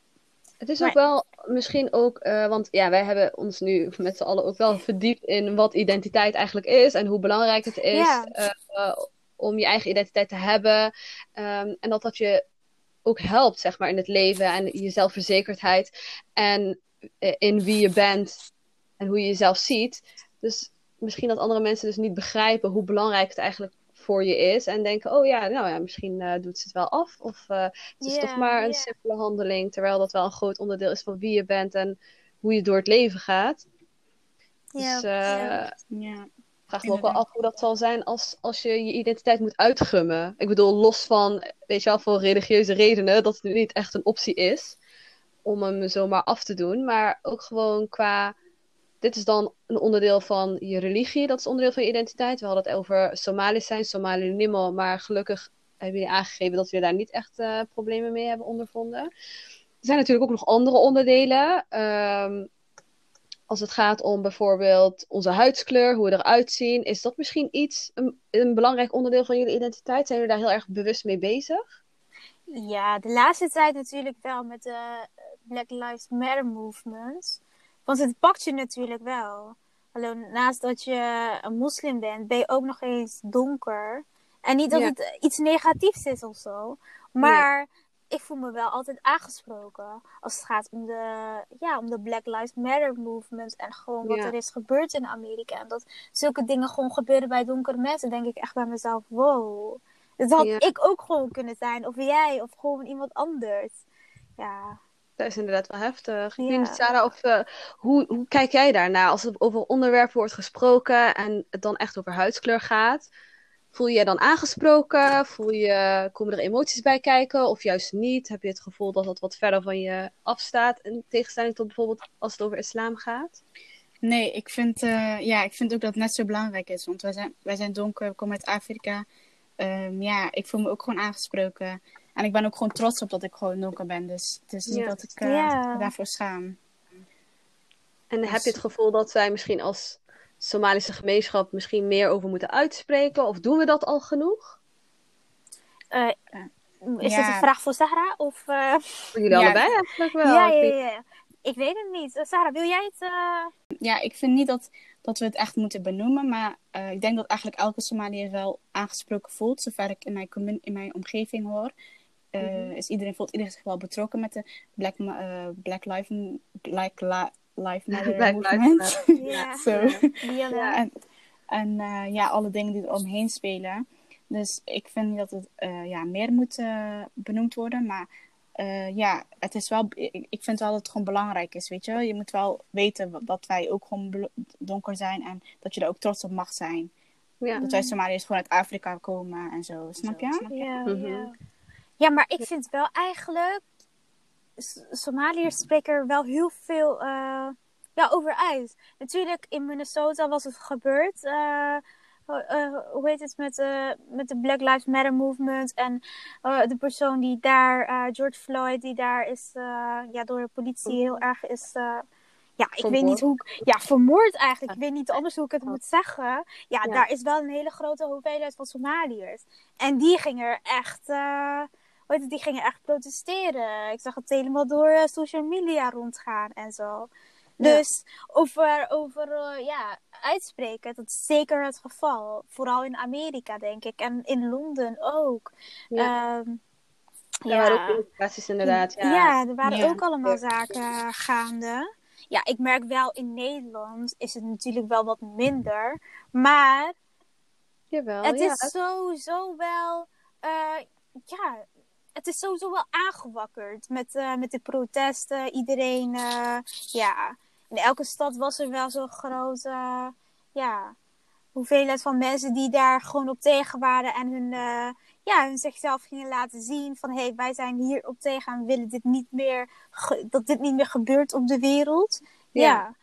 Het 0.57 0.69
is 0.69 0.79
Maar- 0.79 0.87
ook 0.89 0.93
wel 0.95 1.25
misschien 1.45 1.93
ook, 1.93 2.17
eh, 2.17 2.47
want 2.47 2.67
ja, 2.71 2.89
wij 2.89 3.03
hebben 3.03 3.37
ons 3.37 3.59
nu 3.59 3.91
met 3.97 4.17
z'n 4.17 4.23
allen 4.23 4.45
ook 4.45 4.57
wel 4.57 4.79
verdiept 4.79 5.23
in 5.23 5.55
wat 5.55 5.73
identiteit 5.73 6.33
eigenlijk 6.35 6.65
is 6.65 6.93
en 6.93 7.05
hoe 7.07 7.19
belangrijk 7.19 7.65
het 7.65 7.77
is 7.77 7.97
Ja. 7.97 8.23
eh, 8.25 8.97
om 9.35 9.57
je 9.59 9.65
eigen 9.65 9.89
identiteit 9.89 10.29
te 10.29 10.35
hebben. 10.35 10.93
Ehm, 11.31 11.75
en 11.79 11.89
dat 11.89 12.01
dat 12.01 12.17
je 12.17 12.45
ook 13.05 13.19
helpt, 13.19 13.59
zeg 13.59 13.79
maar, 13.79 13.89
in 13.89 13.97
het 13.97 14.07
leven 14.07 14.45
en 14.45 14.65
je 14.81 14.89
zelfverzekerdheid 14.89 16.17
en 16.33 16.79
eh, 17.19 17.35
in 17.37 17.63
wie 17.63 17.79
je 17.79 17.89
bent 17.89 18.51
en 18.97 19.07
hoe 19.07 19.19
je 19.19 19.27
jezelf 19.27 19.57
ziet. 19.57 20.01
Dus 20.39 20.71
misschien 20.97 21.27
dat 21.27 21.37
andere 21.37 21.59
mensen 21.59 21.87
dus 21.87 21.97
niet 21.97 22.13
begrijpen 22.13 22.69
hoe 22.69 22.83
belangrijk 22.83 23.29
het 23.29 23.37
eigenlijk 23.37 23.73
voor 24.05 24.25
je 24.25 24.37
is 24.37 24.67
en 24.67 24.83
denken, 24.83 25.11
oh 25.11 25.25
ja, 25.25 25.47
nou 25.47 25.69
ja, 25.69 25.79
misschien 25.79 26.21
eh, 26.21 26.41
doet 26.41 26.57
ze 26.57 26.63
het 26.63 26.73
wel 26.73 26.89
af 26.89 27.19
of 27.19 27.45
eh, 27.47 27.63
het 27.63 28.07
is 28.07 28.19
toch 28.19 28.37
maar 28.37 28.63
een 28.63 28.73
simpele 28.73 29.15
handeling, 29.15 29.71
terwijl 29.71 29.97
dat 29.97 30.11
wel 30.11 30.25
een 30.25 30.31
groot 30.31 30.59
onderdeel 30.59 30.91
is 30.91 31.01
van 31.01 31.17
wie 31.17 31.33
je 31.33 31.45
bent 31.45 31.75
en 31.75 31.99
hoe 32.39 32.53
je 32.53 32.61
door 32.61 32.77
het 32.77 32.87
leven 32.87 33.19
gaat. 33.19 33.67
Dus 34.71 35.03
eh, 35.03 35.11
ja. 35.11 35.73
Ja, 35.87 36.27
vraag 36.67 36.83
me 36.83 36.91
ook 36.91 37.01
wel 37.01 37.11
af 37.11 37.31
hoe 37.31 37.41
dat 37.41 37.59
zal 37.59 37.75
zijn 37.75 38.03
als, 38.03 38.37
als 38.41 38.61
je 38.61 38.69
je 38.69 38.93
identiteit 38.93 39.39
moet 39.39 39.57
uitgummen. 39.57 40.35
Ik 40.37 40.47
bedoel, 40.47 40.73
los 40.73 41.05
van, 41.05 41.43
weet 41.67 41.83
je 41.83 41.89
wel, 41.89 41.99
voor 41.99 42.19
religieuze 42.19 42.73
redenen, 42.73 43.23
dat 43.23 43.33
het 43.33 43.43
nu 43.43 43.53
niet 43.53 43.73
echt 43.73 43.93
een 43.93 44.05
optie 44.05 44.33
is 44.33 44.77
om 45.41 45.63
hem 45.63 45.87
zomaar 45.89 46.23
af 46.23 46.43
te 46.43 46.53
doen. 46.53 46.83
Maar 46.85 47.19
ook 47.21 47.41
gewoon 47.41 47.89
qua, 47.89 48.35
dit 48.99 49.15
is 49.15 49.25
dan 49.25 49.53
een 49.65 49.79
onderdeel 49.79 50.21
van 50.21 50.57
je 50.59 50.79
religie, 50.79 51.27
dat 51.27 51.39
is 51.39 51.47
onderdeel 51.47 51.71
van 51.71 51.83
je 51.83 51.89
identiteit. 51.89 52.39
We 52.39 52.45
hadden 52.45 52.63
het 52.63 52.73
over 52.73 53.17
Somalisch 53.17 53.65
zijn, 53.65 53.85
Somali 53.85 54.29
Nimo, 54.29 54.71
maar 54.71 54.99
gelukkig 54.99 55.49
hebben 55.77 55.99
jullie 55.99 56.15
aangegeven 56.15 56.55
dat 56.55 56.69
jullie 56.69 56.85
daar 56.85 56.95
niet 56.95 57.11
echt 57.11 57.39
eh, 57.39 57.61
problemen 57.73 58.11
mee 58.11 58.27
hebben 58.27 58.45
ondervonden. 58.47 59.03
Er 59.79 59.91
zijn 59.91 59.97
natuurlijk 59.97 60.25
ook 60.31 60.37
nog 60.37 60.45
andere 60.45 60.77
onderdelen. 60.77 61.65
Ehm, 61.69 62.45
als 63.45 63.59
het 63.59 63.71
gaat 63.71 64.01
om 64.01 64.21
bijvoorbeeld 64.21 65.05
onze 65.07 65.29
huidskleur, 65.29 65.95
hoe 65.95 66.09
we 66.09 66.15
eruit 66.15 66.51
zien, 66.51 66.83
is 66.83 67.01
dat 67.01 67.17
misschien 67.17 67.47
iets, 67.51 67.91
een, 67.93 68.19
een 68.29 68.53
belangrijk 68.55 68.93
onderdeel 68.93 69.25
van 69.25 69.37
jullie 69.37 69.55
identiteit? 69.55 70.07
Zijn 70.07 70.19
jullie 70.19 70.35
daar 70.35 70.43
heel 70.45 70.55
erg 70.55 70.67
bewust 70.67 71.03
mee 71.03 71.17
bezig? 71.19 71.83
Ja, 72.43 72.99
de 72.99 73.09
laatste 73.09 73.49
tijd 73.49 73.73
natuurlijk 73.73 74.17
wel 74.21 74.43
met 74.43 74.63
de 74.63 75.07
Black 75.41 75.69
Lives 75.69 76.07
Matter 76.09 76.45
movement. 76.45 77.41
Want 77.83 77.99
het 77.99 78.19
pakt 78.19 78.43
je 78.43 78.53
natuurlijk 78.53 79.03
wel. 79.03 79.55
Alleen 79.91 80.31
naast 80.31 80.61
dat 80.61 80.83
je 80.83 81.29
een 81.41 81.57
moslim 81.57 81.99
bent, 81.99 82.27
ben 82.27 82.37
je 82.37 82.49
ook 82.49 82.63
nog 82.63 82.81
eens 82.81 83.19
donker. 83.23 84.05
En 84.41 84.55
niet 84.55 84.71
dat 84.71 84.79
Ja. 84.79 84.87
het 84.87 85.17
iets 85.19 85.37
negatiefs 85.37 86.05
is 86.05 86.23
of 86.23 86.37
zo. 86.37 86.77
Maar 87.11 87.67
ik 88.15 88.21
voel 88.21 88.37
me 88.37 88.51
wel 88.51 88.69
altijd 88.69 88.99
aangesproken. 89.01 90.01
Als 90.19 90.35
het 90.35 90.45
gaat 90.45 90.67
om 90.71 90.85
de, 90.85 91.33
ja, 91.59 91.77
om 91.77 91.89
de 91.89 91.99
Black 91.99 92.25
Lives 92.25 92.53
Matter 92.53 92.93
movement. 92.93 93.55
En 93.55 93.73
gewoon 93.73 94.07
wat 94.07 94.17
Ja. 94.17 94.23
er 94.25 94.33
is 94.33 94.49
gebeurd 94.49 94.93
in 94.93 95.05
Amerika. 95.05 95.59
En 95.59 95.67
dat 95.67 95.85
zulke 96.11 96.45
dingen 96.45 96.67
gewoon 96.69 96.91
gebeuren 96.93 97.29
bij 97.29 97.43
donkere 97.45 97.77
mensen. 97.77 98.09
denk 98.09 98.25
ik 98.25 98.35
echt 98.37 98.53
bij 98.53 98.65
mezelf, 98.65 99.03
wow. 99.07 99.77
Dat 100.17 100.31
had 100.31 100.45
Ja. 100.45 100.59
ik 100.59 100.85
ook 100.87 101.01
gewoon 101.01 101.31
kunnen 101.31 101.55
zijn. 101.55 101.87
Of 101.87 101.95
jij, 101.95 102.41
of 102.41 102.51
gewoon 102.57 102.85
iemand 102.85 103.13
anders. 103.13 103.73
Ja, 104.37 104.79
Dat 105.15 105.27
is 105.27 105.37
inderdaad 105.37 105.67
wel 105.67 105.79
heftig. 105.79 106.37
Ik 106.37 106.49
Ja. 106.49 106.65
Sarah, 106.65 107.05
of, 107.05 107.21
eh, 107.23 107.39
hoe, 107.75 108.05
hoe 108.07 108.27
kijk 108.27 108.51
jij 108.51 108.71
daarnaar 108.71 109.09
als 109.09 109.23
er 109.25 109.35
over 109.37 109.61
onderwerpen 109.61 110.17
wordt 110.17 110.33
gesproken 110.33 111.13
en 111.15 111.45
het 111.49 111.61
dan 111.61 111.75
echt 111.75 111.97
over 111.97 112.13
huidskleur 112.13 112.59
gaat? 112.59 113.09
Voel 113.75 113.87
je 113.87 113.97
je 113.97 114.05
dan 114.05 114.19
aangesproken? 114.19 115.25
Voel 115.25 115.49
je, 115.51 116.09
komen 116.13 116.33
er 116.33 116.39
emoties 116.39 116.81
bij 116.81 116.99
kijken 116.99 117.47
of 117.47 117.63
juist 117.63 117.93
niet? 117.93 118.27
Heb 118.27 118.41
je 118.41 118.47
het 118.47 118.61
gevoel 118.61 118.91
dat 118.91 119.03
dat 119.03 119.19
wat 119.19 119.35
verder 119.35 119.61
van 119.61 119.79
je 119.79 120.11
afstaat 120.23 120.79
in 120.81 121.03
tegenstelling 121.07 121.55
tot 121.55 121.65
bijvoorbeeld 121.65 122.09
als 122.17 122.31
het 122.31 122.41
over 122.41 122.57
islam 122.57 122.95
gaat? 122.95 123.43
Nee, 123.99 124.31
ik 124.31 124.49
vind, 124.49 124.83
eh, 124.83 125.19
ja, 125.19 125.43
ik 125.43 125.53
vind 125.53 125.73
ook 125.73 125.79
dat 125.79 125.89
het 125.89 125.99
net 126.03 126.13
zo 126.13 126.25
belangrijk 126.25 126.69
is. 126.69 126.85
Want 126.85 127.01
wij 127.01 127.13
zijn, 127.13 127.33
wij 127.41 127.55
zijn 127.55 127.73
donker, 127.73 128.07
we 128.09 128.15
komen 128.15 128.35
uit 128.37 128.45
Afrika. 128.57 129.05
Ehm, 129.55 130.01
ja, 130.01 130.27
ik 130.31 130.47
voel 130.47 130.61
me 130.61 130.69
ook 130.69 130.83
gewoon 130.83 130.99
aangesproken. 130.99 131.81
En 132.13 132.25
ik 132.25 132.31
ben 132.31 132.45
ook 132.45 132.55
gewoon 132.55 132.71
trots 132.71 133.01
op 133.01 133.09
dat 133.09 133.23
ik 133.23 133.33
gewoon 133.33 133.59
donker 133.59 133.85
ben. 133.85 134.07
Dus 134.07 134.39
het 134.43 134.53
is 134.53 134.65
niet 134.65 134.75
Ja. 134.77 134.85
dat 134.87 135.03
ik 135.03 135.11
eh, 135.13 135.29
Ja. 135.29 135.77
daarvoor 135.77 136.05
schaam. 136.05 136.57
En 138.07 138.21
Dus- 138.21 138.29
heb 138.29 138.41
je 138.41 138.49
het 138.49 138.59
gevoel 138.59 138.91
dat 138.91 139.11
wij 139.11 139.31
misschien 139.31 139.61
als 139.61 139.99
Somalische 140.37 140.93
gemeenschap 140.93 141.51
misschien 141.51 141.87
meer 141.87 142.09
over 142.09 142.29
moeten 142.29 142.51
uitspreken? 142.51 143.27
Of 143.27 143.39
doen 143.39 143.57
we 143.57 143.65
dat 143.65 143.85
al 143.85 143.99
genoeg? 143.99 144.59
Eh, 145.87 146.07
is 146.97 147.11
Ja. 147.13 147.17
dit 147.17 147.27
een 147.27 147.33
vraag 147.39 147.61
voor 147.61 147.73
Sarah? 147.73 148.13
Of, 148.17 148.43
eh, 148.47 148.73
Voor 148.79 149.21
jullie 149.21 149.37
Ja. 149.37 149.43
allebei 149.43 149.73
eigenlijk 149.73 150.13
wel. 150.13 150.33
ja, 150.33 150.51
Ik 150.51 150.73
ja. 150.73 151.03
Ik 151.41 151.55
weet 151.55 151.77
het 151.77 151.87
niet. 151.91 152.19
Sarah, 152.27 152.53
wil 152.53 152.63
jij 152.67 152.83
het? 152.83 152.95
eh, 153.09 153.45
Ja, 153.79 153.99
ik 154.01 154.15
vind 154.15 154.33
niet 154.33 154.47
dat, 154.47 154.69
dat 155.01 155.19
we 155.19 155.25
het 155.25 155.35
echt 155.35 155.55
moeten 155.55 155.83
benoemen. 155.83 156.29
Maar 156.29 156.57
eh, 156.71 156.91
ik 156.91 157.01
denk 157.01 157.15
dat 157.15 157.25
eigenlijk 157.25 157.59
elke 157.59 157.81
Somaliër 157.81 158.31
wel 158.31 158.59
aangesproken 158.71 159.31
voelt. 159.31 159.61
Zover 159.61 159.89
ik 159.89 160.05
in 160.05 160.13
mijn, 160.13 160.59
in 160.61 160.73
mijn 160.73 160.95
omgeving 160.95 161.45
hoor. 161.47 161.71
Eh, 162.29 162.41
Mhm. 162.41 162.71
is 162.71 162.87
iedereen, 162.89 163.15
voelt 163.15 163.31
iedereen 163.31 163.53
zich 163.53 163.63
wel 163.63 163.77
betrokken 163.77 164.19
met 164.19 164.33
de 164.33 164.43
Black, 164.73 164.97
eh, 164.97 165.47
Black 165.55 165.85
Lives 165.85 166.37
Black 166.51 166.99
Li- 167.55 167.63
Lives 167.69 167.85
Matter 167.85 168.13
Black 168.13 168.35
Lives 168.35 168.51
movement. 168.51 169.33
Matter. 169.35 170.09
ja. 170.41 170.75
En, 170.81 170.91
en 171.45 171.79
eh, 171.79 172.13
ja, 172.13 172.27
alle 172.27 172.49
dingen 172.49 172.73
die 172.73 172.81
er 172.81 172.93
omheen 172.93 173.29
spelen. 173.29 173.87
Dus 174.27 174.61
ik 174.63 174.87
vind 174.87 175.17
dat 175.17 175.31
het 175.31 175.47
ja, 175.87 176.03
meer 176.03 176.33
moet 176.33 176.59
benoemd 177.13 177.53
worden. 177.53 177.85
Maar 177.85 178.07
ja, 178.93 179.23
het 179.39 179.55
is 179.55 179.69
wel, 179.69 179.87
ik, 179.89 180.25
ik 180.29 180.43
vind 180.43 180.59
wel 180.59 180.69
dat 180.69 180.77
het 180.77 180.89
gewoon 180.89 181.05
belangrijk 181.05 181.55
is, 181.55 181.69
weet 181.69 181.85
je. 181.85 181.93
Je 181.93 182.13
moet 182.15 182.31
wel 182.31 182.63
weten 182.69 183.19
dat 183.21 183.45
wij 183.45 183.71
ook 183.71 183.85
gewoon 183.85 184.29
donker 184.57 184.95
zijn 184.95 185.23
en 185.23 185.41
dat 185.59 185.75
je 185.75 185.81
er 185.81 185.87
ook 185.87 185.97
trots 185.97 186.23
op 186.23 186.31
mag 186.31 186.53
zijn. 186.53 186.91
Ja. 187.37 187.59
Dat 187.59 187.71
wij 187.71 187.81
Somaliërs 187.81 188.25
gewoon 188.25 188.41
uit 188.41 188.61
Afrika 188.61 188.97
komen 189.01 189.51
en 189.51 189.63
zo, 189.63 189.87
snap 189.91 190.19
je? 190.19 190.45
Ja, 190.49 190.81
mhm. 190.81 191.07
ja. 191.07 191.31
ja 191.95 192.09
maar 192.09 192.25
ik 192.27 192.45
vind 192.45 192.69
wel 192.71 192.89
eigenlijk, 192.91 193.61
Somaliërs 194.91 195.57
spreken 195.57 195.93
er 195.93 196.07
wel 196.07 196.23
heel 196.23 196.49
veel 196.49 197.01
uh, 197.01 197.47
ja, 197.93 198.09
over 198.09 198.35
uit. 198.35 198.75
Natuurlijk, 198.97 199.45
in 199.49 199.65
Minnesota 199.65 200.27
was 200.27 200.43
het 200.43 200.57
gebeurd. 200.57 201.23
Uh, 201.23 201.77
uh, 202.27 202.79
hoe 202.91 203.09
heet 203.09 203.19
het 203.19 203.37
met, 203.37 203.63
met 204.09 204.27
de 204.27 204.37
Black 204.37 204.61
Lives 204.61 204.85
Matter 204.85 205.13
movement 205.13 205.73
en 205.73 205.99
de 206.41 206.75
persoon 206.79 207.19
die 207.19 207.37
daar, 207.39 208.09
George 208.13 208.39
Floyd, 208.39 208.81
die 208.81 208.95
daar 208.95 209.27
is 209.27 209.49
ja, 210.11 210.23
door 210.23 210.39
de 210.39 210.49
politie 210.53 210.95
heel 210.95 211.17
erg 211.17 211.45
is 211.45 211.73
ja, 212.55 212.67
ik 212.75 212.85
weet 212.85 213.03
niet 213.03 213.19
hoe 213.19 213.33
ik. 213.33 213.61
Ja, 213.65 213.79
vermoord 213.79 214.35
eigenlijk. 214.35 214.73
Ik 214.77 214.83
weet 214.83 214.93
niet 214.93 215.11
anders 215.11 215.35
hoe 215.35 215.45
ik 215.45 215.51
het 215.51 215.63
moet 215.63 215.83
zeggen. 215.83 216.43
Ja, 216.67 216.81
daar 216.83 217.09
is 217.09 217.21
wel 217.21 217.39
een 217.39 217.49
hele 217.49 217.69
grote 217.69 218.05
hoeveelheid 218.05 218.55
van 218.55 218.65
Somaliërs. 218.65 219.43
En 219.77 219.97
die 219.97 220.19
gingen 220.19 220.45
er 220.45 220.59
echt. 220.63 221.09
Die 222.07 222.41
gingen 222.41 222.63
echt 222.63 222.81
protesteren. 222.81 223.91
Ik 223.91 223.99
zag 223.99 224.15
het 224.15 224.29
helemaal 224.29 224.67
door 224.67 224.89
uh, 224.89 225.05
social 225.05 225.43
media 225.43 225.89
rondgaan 225.89 226.51
en 226.51 226.71
zo. 226.71 227.07
Dus 227.57 228.03
over, 228.27 228.85
over 228.89 229.27
uh, 229.27 229.65
ja, 229.65 229.97
uitspreken, 230.21 230.93
dat 230.93 231.05
is 231.05 231.25
zeker 231.25 231.65
het 231.65 231.77
geval. 231.77 232.43
Vooral 232.47 232.83
in 232.83 232.97
Amerika, 232.97 233.57
denk 233.57 233.85
ik. 233.85 233.99
En 233.99 234.23
in 234.23 234.49
Londen 234.49 234.97
ook. 234.99 235.51
Ja. 235.89 236.37
Um, 236.37 236.61
ja, 237.29 237.57
waren 237.57 237.97
ook 237.97 238.29
inderdaad. 238.47 238.93
Ja, 238.93 239.13
ja 239.13 239.47
er 239.47 239.55
waren 239.55 239.89
ook 239.89 240.01
allemaal 240.01 240.37
zaken 240.37 241.13
gaande 241.13 241.93
ja, 242.27 242.45
ik 242.45 242.57
merk 242.57 242.83
wel 242.83 243.11
in 243.11 243.33
Nederland 243.33 244.15
is 244.17 244.33
het 244.33 244.43
natuurlijk 244.43 244.87
wel 244.87 245.03
wat 245.03 245.21
minder. 245.21 246.01
Maar 246.31 246.93
Jawel, 247.87 248.23
het 248.23 248.39
is 248.39 248.69
sowieso 248.71 249.55
wel. 249.55 250.07
Uh, 250.41 250.85
ja, 251.25 251.65
het 252.15 252.27
is 252.27 252.39
sowieso 252.39 252.71
wel 252.71 252.85
aangewakkerd 252.89 253.89
met, 253.89 254.15
uh, 254.15 254.35
met 254.35 254.51
de 254.51 254.59
protesten. 254.59 255.53
Iedereen, 255.53 256.15
uh, 256.15 256.57
ja. 256.91 257.37
In 257.69 257.77
elke 257.77 258.03
stad 258.03 258.35
was 258.35 258.59
er 258.59 258.69
wel 258.69 258.89
zo'n 258.89 259.09
grote. 259.09 260.13
ja, 260.51 260.95
hoeveelheid 261.51 262.01
van 262.01 262.17
mensen 262.17 262.53
die 262.53 262.69
daar 262.69 263.01
gewoon 263.01 263.29
op 263.29 263.39
tegen 263.39 263.79
waren 263.79 264.13
en 264.13 264.31
hun 264.31 264.53
ja, 265.23 265.47
hun 265.47 265.57
zichzelf 265.57 266.03
gingen 266.03 266.27
laten 266.27 266.61
zien 266.61 266.95
van 266.95 267.11
hé, 267.11 267.21
hey, 267.21 267.33
wij 267.35 267.53
zijn 267.53 267.75
hier 267.79 268.07
op 268.07 268.19
tegen 268.19 268.53
en 268.53 268.65
willen 268.65 268.89
dit 268.89 269.03
niet 269.03 269.27
meer, 269.29 269.69
dat 270.29 270.45
dit 270.45 270.59
niet 270.59 270.73
meer 270.73 270.85
gebeurt 270.85 271.33
op 271.33 271.47
de 271.47 271.59
wereld. 271.59 272.21
Ja. 272.51 272.95